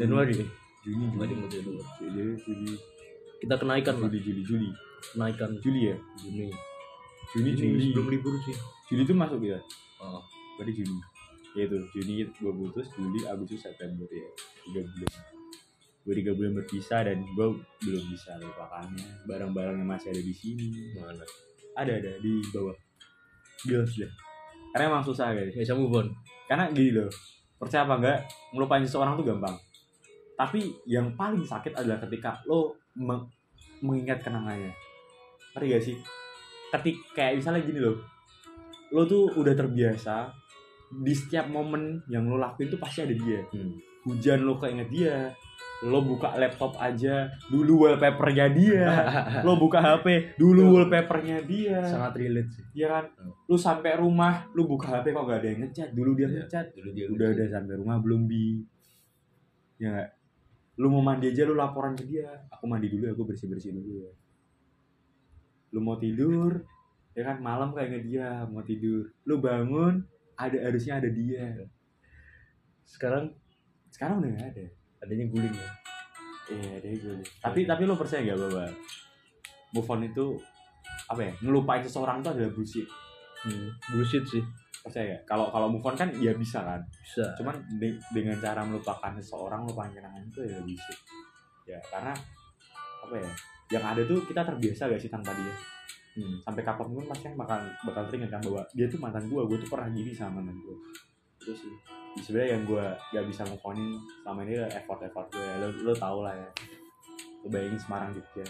Januari. 0.00 0.32
Nih 0.40 0.50
Juni 0.86 1.04
Januari 1.10 1.34
Juni 1.34 1.40
mau 1.42 1.48
Januari 1.50 1.84
Juli 2.00 2.38
Juli 2.40 2.74
kita 3.38 3.54
kenaikan 3.54 3.94
lah 4.02 4.10
Juli 4.10 4.20
Juli 4.24 4.42
Juli. 4.42 4.70
Kenaikan. 5.14 5.50
Juli 5.62 5.80
ya? 5.94 5.96
Juni. 6.18 6.50
Juni 7.30 7.50
Juni 7.54 7.70
Juli. 7.76 7.84
sebelum 7.92 8.06
libur 8.10 8.34
sih. 8.42 8.56
Juli 8.90 9.02
itu 9.06 9.14
masuk 9.14 9.40
ya? 9.46 9.58
Oh. 10.02 10.22
berarti 10.58 10.72
Juni. 10.82 10.98
Ya 11.54 11.62
itu 11.70 11.78
Juni 11.94 12.12
gue 12.26 12.52
putus 12.52 12.86
Juli 12.98 13.20
Agustus 13.30 13.62
September 13.62 14.06
ya. 14.10 14.28
Tiga 14.66 14.80
bulan. 14.82 15.12
Gue 16.02 16.14
tiga 16.18 16.32
bulan 16.34 16.52
berpisah 16.58 17.00
dan 17.06 17.18
gue 17.22 17.46
belum 17.84 18.04
bisa 18.10 18.30
lupakannya. 18.42 19.06
Barang-barang 19.28 19.76
yang 19.78 19.88
masih 19.88 20.10
ada 20.10 20.22
di 20.22 20.34
sini. 20.34 20.66
Mana? 20.98 21.22
Ada 21.78 21.92
ada 22.02 22.12
di 22.18 22.42
bawah 22.50 22.74
bios 23.66 23.98
deh 23.98 24.10
karena 24.72 24.94
emang 24.94 25.04
susah 25.04 25.32
guys. 25.32 25.52
Nggak 25.52 25.64
bisa 25.64 25.74
move 25.76 25.94
on. 25.96 26.08
Karena 26.46 26.70
gini 26.72 26.94
loh 26.94 27.10
percaya 27.58 27.82
apa 27.82 27.94
enggak 27.98 28.18
ngelupain 28.54 28.84
seseorang 28.84 29.18
tuh 29.18 29.26
gampang. 29.26 29.56
Tapi 30.38 30.70
yang 30.86 31.18
paling 31.18 31.42
sakit 31.42 31.74
adalah 31.74 31.98
ketika 32.06 32.38
lo 32.46 32.78
meng- 32.94 33.26
mengingat 33.82 34.22
kenangannya 34.22 34.70
ngerti 35.56 35.66
gak 35.74 35.82
sih? 35.82 35.96
Ketik 36.70 36.96
kayak 37.16 37.42
misalnya 37.42 37.64
gini 37.64 37.80
loh 37.82 37.98
lo 38.94 39.02
tuh 39.04 39.34
udah 39.34 39.52
terbiasa 39.52 40.30
di 40.88 41.12
setiap 41.12 41.50
momen 41.50 42.00
yang 42.08 42.24
lo 42.30 42.38
lakuin 42.38 42.70
tuh 42.70 42.80
pasti 42.80 43.02
ada 43.02 43.14
dia. 43.18 43.42
Hmm. 43.50 43.74
Hujan 44.04 44.44
lo 44.46 44.58
keinget 44.60 44.88
dia. 44.90 45.18
Lo 45.78 46.02
buka 46.02 46.34
laptop 46.34 46.74
aja 46.82 47.30
dulu 47.46 47.86
wallpapernya 47.86 48.50
dia. 48.50 48.90
Lo 49.46 49.54
buka 49.54 49.78
HP 49.78 50.34
dulu 50.34 50.74
wallpapernya 50.74 51.38
dia. 51.46 51.78
Sangat 51.86 52.18
relate 52.18 52.50
sih. 52.50 52.64
Iya 52.82 52.86
kan? 52.98 53.04
Lu 53.46 53.54
sampai 53.54 53.94
rumah 53.94 54.50
lu 54.58 54.66
buka 54.66 54.90
HP 54.98 55.14
kok 55.14 55.22
gak 55.22 55.38
ada 55.38 55.48
yang 55.54 55.60
ngechat 55.62 55.94
dulu 55.94 56.18
dia 56.18 56.26
Iya. 56.26 56.34
ngechat 56.42 56.66
dulu 56.74 56.90
dia 56.90 57.06
udah 57.06 57.28
udah 57.30 57.46
sampai 57.46 57.74
rumah 57.78 57.96
belum 58.02 58.26
bi. 58.26 58.58
Ya 59.78 59.88
nggak? 59.94 60.10
Lu 60.82 60.86
mau 60.90 61.02
mandi 61.02 61.30
aja 61.30 61.46
lu 61.46 61.54
laporan 61.54 61.94
ke 61.94 62.02
dia. 62.10 62.26
Aku 62.58 62.66
mandi 62.66 62.90
dulu 62.90 63.14
aku 63.14 63.22
bersih 63.30 63.46
bersih 63.46 63.70
dulu 63.70 64.02
ya. 64.02 64.10
Lu 65.70 65.78
mau 65.78 65.94
tidur? 65.94 66.58
Ya 67.14 67.22
kan 67.22 67.38
malam 67.38 67.70
kayak 67.70 68.02
dia 68.02 68.42
mau 68.50 68.66
tidur. 68.66 69.14
Lu 69.22 69.38
bangun 69.38 70.02
ada 70.34 70.58
harusnya 70.58 70.98
ada 70.98 71.06
dia. 71.06 71.70
Sekarang 72.82 73.30
sekarang 73.92 74.22
udah 74.22 74.30
gak 74.36 74.48
ada. 74.54 74.64
Adanya 75.04 75.26
guling 75.30 75.54
ya? 75.54 75.70
Iya 76.48 76.80
ada 76.80 76.88
gue 76.88 77.16
tapi 77.44 77.68
tapi 77.68 77.82
lu 77.84 77.92
percaya 77.92 78.24
gak 78.24 78.40
bahwa 78.40 78.64
move 79.76 79.88
on 79.92 80.00
itu 80.00 80.26
apa 81.12 81.20
ya 81.20 81.32
ngelupain 81.44 81.84
seseorang 81.84 82.24
itu 82.24 82.28
adalah 82.32 82.52
bullshit. 82.56 82.88
Hmm. 83.44 83.68
bullshit 83.92 84.24
sih. 84.24 84.42
Percaya 84.80 85.18
gak? 85.18 85.22
kalau 85.28 85.52
kalau 85.52 85.68
move 85.68 85.84
on 85.84 85.96
kan 85.96 86.08
ya 86.16 86.32
bisa 86.32 86.64
kan? 86.64 86.80
Bisa. 87.04 87.24
Cuman 87.36 87.54
de- 87.76 88.00
dengan 88.12 88.36
cara 88.40 88.64
melupakan 88.64 89.12
seseorang 89.20 89.68
melupakan 89.68 89.92
kenangan 89.92 90.22
itu 90.24 90.40
ya 90.48 90.58
bullshit. 90.64 90.98
Ya 91.68 91.78
karena 91.92 92.12
apa 93.04 93.14
ya 93.14 93.30
yang 93.68 93.84
ada 93.84 94.00
tuh 94.08 94.24
kita 94.24 94.40
terbiasa 94.40 94.88
gak 94.88 95.00
sih 95.00 95.12
tanpa 95.12 95.36
dia? 95.36 95.52
Hmm. 96.18 96.42
sampai 96.42 96.66
kapan 96.66 96.90
pun 96.90 97.04
pasti 97.06 97.30
bakal 97.38 97.62
bakal 97.86 98.02
teringat 98.10 98.34
kan 98.34 98.42
bahwa 98.42 98.66
dia 98.74 98.90
tuh 98.90 98.98
mantan 98.98 99.30
gue 99.30 99.38
gue 99.38 99.58
tuh 99.62 99.70
pernah 99.70 99.86
gini 99.86 100.10
sama 100.10 100.42
mantan 100.42 100.58
gue 100.66 100.76
itu 101.38 101.52
sih 101.54 101.74
sebenarnya 102.22 102.50
yang 102.58 102.62
gue 102.66 102.84
gak 103.14 103.26
bisa 103.26 103.42
move 103.46 103.64
onin 103.64 103.98
selama 104.22 104.40
ini 104.46 104.52
adalah 104.58 104.72
effort 104.74 105.00
effort 105.04 105.26
gue 105.32 105.48
lo 105.62 105.68
lo 105.84 105.92
tau 105.94 106.18
lah 106.24 106.34
ya. 106.34 106.50
Lo 107.44 107.46
bayangin 107.50 107.80
Semarang 107.80 108.10
Jogja. 108.14 108.46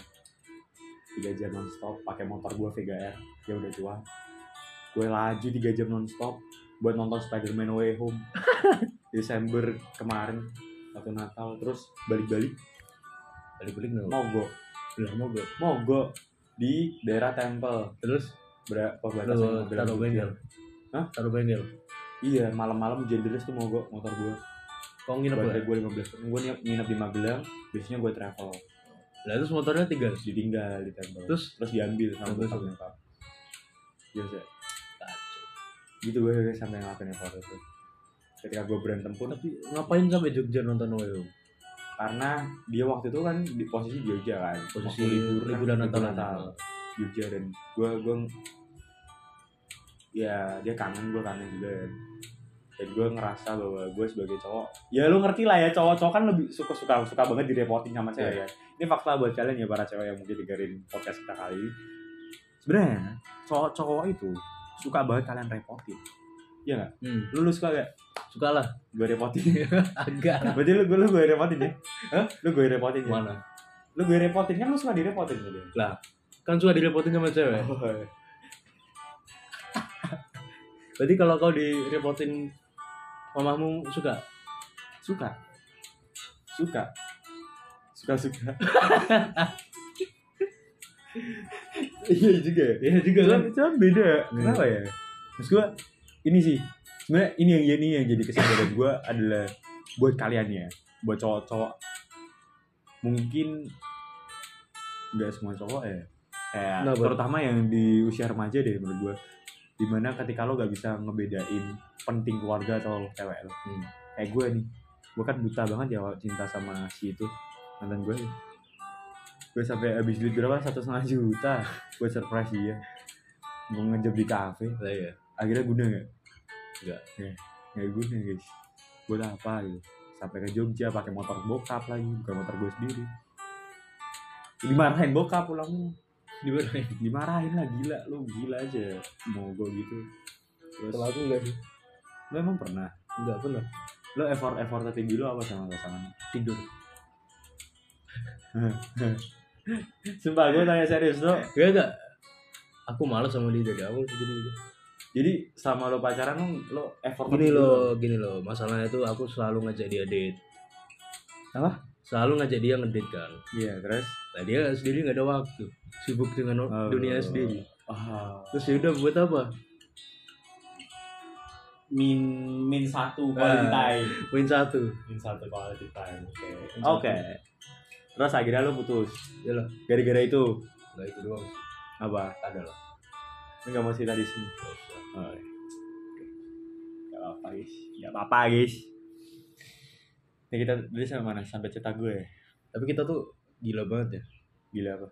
Tiga 1.09 1.31
jam 1.35 1.51
nonstop 1.53 1.99
pakai 2.05 2.25
motor 2.25 2.51
gue 2.53 2.69
Vega 2.81 2.95
R 2.95 3.15
ya 3.49 3.53
udah 3.57 3.71
tua. 3.73 3.95
Gue 4.93 5.07
laju 5.07 5.47
tiga 5.49 5.71
jam 5.73 5.87
nonstop 5.89 6.41
buat 6.79 6.95
nonton 6.95 7.19
Spider-Man 7.21 7.73
Way 7.75 7.99
Home. 7.99 8.19
Desember 9.15 9.73
kemarin 9.97 10.45
waktu 10.93 11.11
Natal. 11.13 11.57
Terus 11.57 11.89
balik-balik. 12.05 12.53
Balik-balik 13.61 13.89
nggak 13.95 14.09
mogok. 14.09 14.49
Lah 14.99 15.13
mau 15.15 15.27
gue 15.31 15.45
mogok 15.57 16.07
di 16.59 16.99
daerah 17.01 17.33
Temple. 17.33 17.97
Terus 18.01 18.29
berapa 18.69 19.01
lo 19.01 19.09
batasan 19.09 19.49
mobil 19.65 19.77
taruh 19.77 19.97
bengkel? 19.97 20.29
Hah? 20.93 21.05
taruh 21.09 21.33
bengkel 21.33 21.78
Iya, 22.19 22.51
malam-malam 22.51 23.07
hujan 23.07 23.23
deras 23.23 23.47
tuh 23.47 23.55
mogok 23.55 23.87
motor 23.91 24.11
gue. 24.11 24.35
kau 25.07 25.17
nginep 25.17 25.41
Baterai 25.41 25.65
lah 25.65 25.65
gue 25.65 25.75
15 25.89 26.29
Gue 26.29 26.39
nginep, 26.45 26.59
nginep 26.61 26.87
di 26.91 26.97
Magelang, 26.99 27.41
biasanya 27.73 27.97
gue 27.97 28.11
travel. 28.13 28.51
lah 29.25 29.35
terus 29.35 29.51
motornya 29.51 29.85
tinggal 29.89 30.13
Ditinggal 30.13 30.85
di 30.85 30.91
tempel. 30.93 31.23
terus 31.25 31.57
Terus 31.57 31.71
diambil 31.73 32.09
sama 32.13 32.33
bokap 32.37 32.59
nyokap. 32.61 32.93
Biasa. 34.13 34.39
Gitu 36.05 36.17
gue 36.19 36.33
sampai 36.55 36.77
ngelakuin 36.77 37.09
effort 37.11 37.35
itu. 37.39 37.57
Ketika 38.39 38.63
gue 38.63 38.77
berantem 38.79 39.11
pun, 39.17 39.27
tapi 39.33 39.47
ngapain 39.75 40.05
sampai 40.07 40.31
Jogja 40.31 40.63
nonton 40.63 40.95
Wayo 40.95 41.23
karena 41.99 42.47
dia 42.71 42.87
waktu 42.87 43.11
itu 43.11 43.19
kan 43.19 43.37
di 43.43 43.65
posisi 43.67 43.99
Jogja 44.07 44.39
kan. 44.39 44.59
posisi 44.71 45.03
libur 45.03 45.43
kan, 45.43 45.47
liburan 45.51 45.77
libur 45.83 45.99
Natal 45.99 46.55
Jogja 46.95 47.25
dan 47.27 47.43
gue 47.51 47.89
gue 47.99 48.15
ya 50.15 50.57
dia 50.65 50.73
kangen 50.73 51.13
gue 51.13 51.21
kangen 51.21 51.47
juga 51.59 51.69
kan 51.69 51.91
dan 52.79 52.87
gue 52.95 53.07
ngerasa 53.11 53.49
bahwa 53.59 53.81
gue 53.91 54.05
sebagai 54.07 54.37
cowok 54.39 54.65
ya 54.95 55.11
lu 55.11 55.19
ngerti 55.19 55.43
lah 55.43 55.59
ya 55.59 55.69
cowok-cowok 55.75 56.13
kan 56.15 56.23
lebih 56.31 56.47
suka 56.47 56.71
suka 56.71 57.03
suka 57.03 57.27
banget 57.27 57.51
direpotin 57.51 57.91
sama 57.91 58.09
cewek 58.15 58.39
Iya. 58.39 58.45
ya. 58.45 58.47
Ini 58.79 58.85
fakta 58.87 59.19
buat 59.19 59.35
kalian 59.35 59.59
ya 59.59 59.67
para 59.67 59.83
cewek 59.83 60.05
yang 60.07 60.15
mungkin 60.15 60.35
dengerin 60.39 60.71
podcast 60.87 61.19
kita 61.19 61.35
kali 61.35 61.59
ini. 61.59 61.71
Sebenarnya 62.63 63.19
cowok-cowok 63.43 64.03
itu 64.07 64.31
suka 64.79 65.03
banget 65.03 65.27
kalian 65.27 65.47
repotin. 65.51 65.99
Iya 66.63 66.73
nggak? 66.79 66.91
Hmm. 67.03 67.21
lu, 67.35 67.39
lu 67.43 67.51
suka 67.51 67.67
gak 67.75 67.89
suka 68.31 68.47
lah. 68.55 68.67
Gue 68.95 69.07
repotin. 69.11 69.43
Agak 70.07 70.37
lah. 70.47 70.53
Berarti 70.55 70.71
lu 70.71 70.83
gue 70.87 70.97
lu 71.03 71.07
gue 71.11 71.23
repotin 71.27 71.59
ya? 71.59 71.71
Hah? 72.15 72.25
lu 72.47 72.49
gue 72.55 72.65
repotin 72.71 73.03
ya? 73.03 73.11
Mana? 73.11 73.33
Lu 73.99 74.01
gue 74.07 74.17
repotin 74.23 74.55
kan 74.55 74.67
lu 74.71 74.79
suka 74.79 74.95
direpotin 74.95 75.35
gitu 75.43 75.59
kan 76.47 76.55
suka 76.55 76.71
direpotin 76.71 77.11
sama 77.11 77.27
cewek. 77.27 77.61
Oh, 77.67 77.77
berarti 80.99 81.15
kalau 81.15 81.39
kau 81.39 81.55
direpotin 81.55 82.51
mamamu 83.31 83.79
suka? 83.95 84.19
Suka. 84.99 85.31
Suka. 86.59 86.83
Suka 87.95 88.13
suka. 88.19 88.51
Iya 92.09 92.41
juga 92.41 92.63
ya? 92.65 92.75
Iya 92.81 92.99
juga 93.01 93.21
kan? 93.25 93.41
cuman 93.53 93.73
beda. 93.81 94.09
Hmm. 94.29 94.37
kenapa 94.41 94.63
ya? 94.65 94.81
Maksud 95.37 95.51
gua 95.53 95.65
ini 96.25 96.39
sih. 96.41 96.57
Sebenarnya 97.05 97.29
ini 97.41 97.49
yang 97.49 97.63
ini 97.81 97.87
yang 97.97 98.05
jadi 98.05 98.23
kesadaran 98.29 98.69
gua 98.77 98.91
adalah 99.05 99.45
buat 99.97 100.13
kalian 100.17 100.47
ya. 100.49 100.65
Buat 101.05 101.17
cowok-cowok. 101.21 101.73
Mungkin 103.05 103.65
nggak 105.17 105.31
semua 105.33 105.53
cowok 105.57 105.83
ya. 105.85 106.01
Kayak 106.49 106.77
Kenapa? 106.81 107.01
terutama 107.05 107.37
yang 107.41 107.57
di 107.69 108.01
usia 108.05 108.25
remaja 108.25 108.57
deh 108.61 108.75
menurut 108.81 108.99
gua 109.01 109.13
di 109.79 109.87
mana 109.87 110.11
ketika 110.11 110.43
lo 110.43 110.59
gak 110.59 110.67
bisa 110.67 110.99
ngebedain 110.99 111.71
penting 112.03 112.35
keluarga 112.43 112.83
atau 112.83 113.07
cewek 113.15 113.39
lo. 113.47 113.51
Hmm. 113.63 113.83
kayak 114.19 114.29
gue 114.35 114.45
nih 114.59 114.65
gue 115.15 115.23
kan 115.23 115.37
buta 115.39 115.63
banget 115.63 115.87
ya 115.95 115.99
cinta 116.19 116.43
sama 116.51 116.83
si 116.91 117.15
itu 117.15 117.23
mantan 117.79 118.03
gue. 118.03 118.15
Gue 119.55 119.63
sampai 119.63 119.95
habis 119.95 120.19
duit 120.19 120.35
berapa? 120.35 120.59
Satu 120.59 120.83
setengah 120.83 121.03
juta. 121.07 121.63
Buat 121.97 122.11
surprise 122.11 122.51
dia. 122.51 122.75
Gue 123.71 123.83
ngejob 123.87 124.15
di 124.15 124.25
kafe. 124.27 124.67
Lah 124.83 124.93
ya 124.93 125.11
akhirnya 125.39 125.63
guna 125.63 125.83
nggak? 125.87 126.05
Nggak. 126.83 127.01
ya 127.15 127.31
nggak 127.79 127.89
guna 127.95 128.15
guys. 128.19 128.45
Buat 129.07 129.21
apa 129.23 129.53
gitu. 129.63 129.79
Sampai 130.19 130.37
ke 130.43 130.49
Jogja 130.51 130.87
pakai 130.91 131.15
motor 131.15 131.39
bokap 131.47 131.87
lagi 131.87 132.03
bukan 132.03 132.35
motor 132.43 132.55
gue 132.59 132.71
sendiri. 132.75 133.03
Dimarahin 134.59 135.15
bokap 135.15 135.47
pulangnya 135.47 135.95
dimarahin. 136.45 136.85
Dimarahin 137.03 137.53
lah 137.55 137.67
gila. 137.67 137.97
Lu 138.07 138.23
gila 138.27 138.57
aja 138.59 138.85
mau 139.35 139.51
gue 139.53 139.67
gitu. 139.79 139.97
Terus 140.79 140.93
kalau 140.95 141.07
aku 141.07 141.19
enggak 141.27 141.41
sih? 141.47 141.55
Lu 142.31 142.35
emang 142.39 142.57
pernah? 142.59 142.87
Enggak 143.19 143.37
pernah. 143.43 143.63
Lu 144.17 144.23
effort 144.27 144.55
effort 144.59 144.83
tertinggi 144.91 145.15
lu 145.19 145.25
apa 145.27 145.41
sama 145.43 145.67
pasangan? 145.67 146.01
Tidur. 146.31 146.59
Sumpah 150.23 150.49
gue 150.49 150.63
tanya 150.65 150.85
serius 150.87 151.21
lo. 151.21 151.37
ya 151.53 151.69
enggak 151.69 151.89
aku 152.89 153.05
malas 153.05 153.29
sama 153.29 153.53
dia 153.53 153.61
dari 153.61 153.85
awal 153.85 154.01
jadi 154.01 154.23
gitu. 154.25 154.51
Jadi 155.09 155.31
sama 155.57 155.89
lo 155.89 156.01
pacaran 156.01 156.37
lo, 156.37 156.49
lo 156.73 156.83
effort 157.05 157.29
gini 157.33 157.49
loh 157.53 157.93
gini 157.97 158.17
loh 158.17 158.41
masalahnya 158.41 158.89
tuh 158.89 159.05
aku 159.05 159.29
selalu 159.29 159.69
ngajak 159.69 159.87
dia 159.89 160.03
date. 160.09 160.37
Apa? 161.53 161.89
selalu 162.09 162.41
ngajak 162.41 162.59
dia 162.65 162.75
ngedate 162.81 163.09
kan? 163.13 163.31
Iya 163.53 163.73
terus. 163.85 164.05
Nah 164.29 164.41
dia 164.41 164.69
sendiri 164.71 165.01
nggak 165.01 165.15
ada 165.15 165.25
waktu 165.25 165.63
sibuk 166.03 166.29
dengan 166.31 166.61
Oh. 166.61 166.87
dunia 166.87 167.17
sendiri 167.17 167.65
Ah. 167.85 168.37
terus 168.49 168.65
ya 168.65 168.77
udah 168.77 168.93
buat 168.95 169.15
apa 169.17 169.41
Min 171.89 172.21
min 172.69 172.85
satu 172.85 173.33
quality 173.33 173.65
time. 173.67 174.05
poin 174.29 174.45
satu 174.45 174.93
Min 175.09 175.17
satu 175.17 175.49
quality 175.49 175.89
time. 175.89 176.21
Oke. 176.21 176.45
Min 176.69 176.81
Oke. 176.85 177.09
satu. 177.09 177.33
Terus 178.13 178.33
akhirnya 178.35 178.61
lo 178.61 178.77
putus. 178.77 179.09
ya 179.41 179.57
lah 179.57 179.65
Gara-gara 179.83 180.21
itu 180.21 180.43
nggak 180.93 181.07
itu 181.07 181.19
doang 181.23 181.41
sih. 181.41 181.57
apa? 181.97 182.29
ada 182.39 182.61
lah 182.61 182.77
Enggak 183.65 183.81
mau 183.81 183.89
cerita 183.89 184.13
di 184.13 184.21
sini. 184.21 184.45
Nggak. 184.45 184.75
Oh, 185.17 185.31
iya. 185.31 185.43
Gak 187.09 187.21
apa 187.27 187.47
guys. 187.49 187.73
Gak 187.97 188.11
apa 188.13 188.39
guys. 188.47 188.73
Ini 190.45 190.55
kita 190.59 190.73
tadi 190.85 191.03
sampai 191.03 191.25
mana? 191.25 191.41
Sampai 191.41 191.67
cetak 191.67 191.97
gue 191.97 192.13
ya? 192.13 192.25
tapi 192.69 192.85
kita 192.85 193.01
tuh 193.01 193.33
gila 193.59 193.83
banget 193.85 194.09
ya 194.15 194.21
Gila 194.69 194.91
apa? 194.95 195.07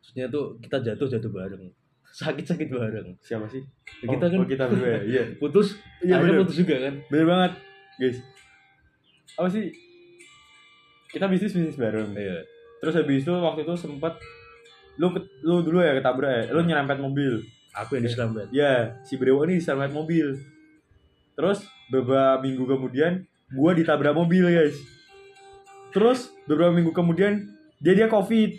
maksudnya 0.00 0.26
tuh 0.28 0.44
kita 0.58 0.76
jatuh 0.80 1.06
jatuh 1.06 1.30
bareng 1.30 1.64
sakit 2.20 2.44
sakit 2.44 2.68
bareng 2.68 3.14
Siapa 3.20 3.46
sih? 3.46 3.62
Ya, 4.02 4.06
kita 4.10 4.26
kan 4.26 4.38
oh, 4.40 4.48
kita 4.48 4.64
berdua 4.66 4.88
ya? 4.88 5.00
Iya. 5.04 5.22
putus 5.42 5.76
Iya, 6.00 6.18
akhirnya 6.18 6.32
bener. 6.34 6.42
putus 6.42 6.56
juga 6.58 6.76
kan 6.82 6.94
Bener 7.06 7.26
banget, 7.28 7.52
guys. 7.96 8.18
Apa 9.36 9.48
sih? 9.48 9.64
Kita 11.06 11.26
bisnis 11.26 11.52
bisnis 11.52 11.76
bareng. 11.76 12.10
iya 12.14 12.42
Terus 12.80 12.94
habis 12.96 13.22
itu 13.22 13.30
waktu 13.30 13.60
itu 13.62 13.74
sempet 13.76 14.14
lu 14.96 15.12
lu 15.42 15.62
dulu 15.62 15.78
ya 15.80 15.94
ketabrak 15.94 16.28
ya, 16.28 16.42
lu 16.50 16.60
nyerempet 16.62 16.98
mobil. 16.98 17.40
aku 17.70 17.94
yang 17.94 18.04
diselamat 18.04 18.50
Ya, 18.50 18.98
si 19.04 19.14
Brewo 19.14 19.44
ini 19.44 19.60
diserempet 19.60 19.94
mobil. 19.94 20.34
Terus 21.32 21.62
beberapa 21.88 22.42
minggu 22.42 22.66
kemudian 22.66 23.22
gua 23.52 23.72
ditabrak 23.72 24.12
mobil, 24.12 24.50
guys. 24.50 24.74
Terus 25.90 26.30
beberapa 26.46 26.72
minggu 26.74 26.92
kemudian 26.94 27.46
dia 27.82 27.94
dia 27.94 28.08
covid. 28.10 28.56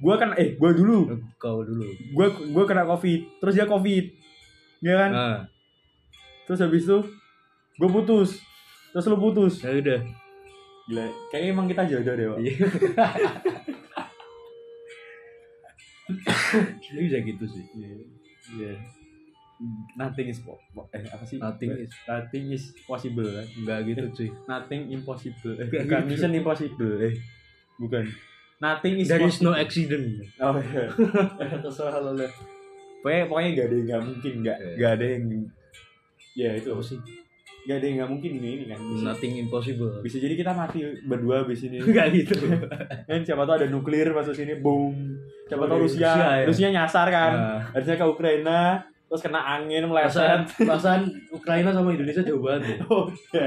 Gua 0.00 0.16
kan 0.16 0.32
eh 0.40 0.56
gua 0.56 0.72
dulu, 0.72 1.12
kau 1.36 1.60
dulu 1.60 1.84
gua 2.16 2.32
gua 2.52 2.64
kena 2.64 2.88
covid. 2.88 3.20
Terus 3.40 3.54
dia 3.56 3.66
covid. 3.68 4.04
Ya 4.80 4.94
kan? 4.96 5.10
nah 5.12 5.38
Terus 6.48 6.60
habis 6.64 6.88
itu 6.88 6.98
gua 7.76 7.90
putus. 7.92 8.40
Terus 8.90 9.06
lu 9.06 9.16
putus. 9.20 9.62
ya 9.62 9.76
udah 9.76 10.00
Gila, 10.90 11.06
kayaknya 11.30 11.54
emang 11.54 11.70
kita 11.70 11.86
jodoh 11.86 12.14
deh, 12.18 12.26
Pak. 12.26 12.38
Iya. 12.42 12.66
Bisa 16.98 17.18
gitu 17.22 17.44
sih. 17.46 17.62
Iya. 18.58 18.74
Nothing 19.92 20.32
is 20.32 20.40
eh 20.90 21.04
apa 21.04 21.24
sih? 21.24 21.36
Nothing 21.36 21.70
is 21.78 21.92
nothing 22.04 22.44
is 22.48 22.64
possible 22.82 23.28
kan? 23.28 23.44
enggak 23.44 23.78
gitu 23.86 24.04
cuy. 24.10 24.28
Nothing 24.52 24.82
impossible. 24.88 25.52
Eh, 25.54 25.68
bukan 25.68 26.00
gitu. 26.00 26.08
mission 26.08 26.32
impossible. 26.32 26.94
Eh, 26.98 27.14
bukan. 27.76 28.04
Nothing 28.56 28.94
is 28.96 29.08
There 29.08 29.20
is 29.20 29.40
no 29.40 29.52
possible. 29.52 29.60
accident. 29.60 30.04
Oh 30.38 30.56
iya. 30.56 30.84
Terserah 31.64 32.00
lo 32.00 32.12
lah. 32.12 32.32
Pokoknya 33.00 33.24
pokoknya 33.26 33.48
gak 33.52 33.66
ada 33.66 33.74
yang 33.74 33.86
gak 33.86 34.02
mungkin, 34.02 34.32
gak 34.40 34.56
Iya. 34.58 34.72
gak 34.76 34.90
ada 34.92 35.06
yang 35.06 35.24
ya 36.30 36.50
itu 36.54 36.68
Apa 36.70 36.82
sih? 36.84 36.98
gak 37.60 37.76
ada 37.76 37.84
yang 37.84 37.96
gak 38.00 38.10
mungkin 38.10 38.30
ini, 38.36 38.48
ini 38.54 38.64
kan. 38.68 38.80
Bisa, 38.80 39.04
Nothing 39.06 39.32
impossible. 39.38 39.92
bisa 40.00 40.16
jadi 40.16 40.34
kita 40.34 40.52
mati 40.52 40.78
berdua 41.02 41.44
di 41.44 41.52
sini. 41.54 41.76
Enggak 41.80 42.12
gitu. 42.16 42.36
kan 43.02 43.20
siapa 43.20 43.44
tahu 43.44 43.56
ada 43.56 43.68
nuklir 43.68 44.08
masuk 44.10 44.32
sini, 44.32 44.56
boom. 44.56 45.16
Siapa 45.44 45.64
Oh, 45.64 45.68
tahu 45.68 45.80
di 45.80 45.84
Rusia, 45.84 46.08
Rusia, 46.08 46.28
ya? 46.32 46.46
Rusia 46.48 46.68
nyasar 46.70 47.06
kan. 47.08 47.32
Nah, 47.34 47.60
harusnya 47.72 47.96
ke 47.96 48.06
Ukraina 48.06 48.60
terus 49.10 49.20
kena 49.20 49.42
angin 49.42 49.82
meleset. 49.84 50.46
perasaan 50.56 51.02
Ukraina 51.28 51.68
sama 51.68 51.90
Indonesia 51.90 52.22
jauh 52.22 52.38
banget 52.38 52.62
ya. 52.70 52.86
oke. 53.02 53.44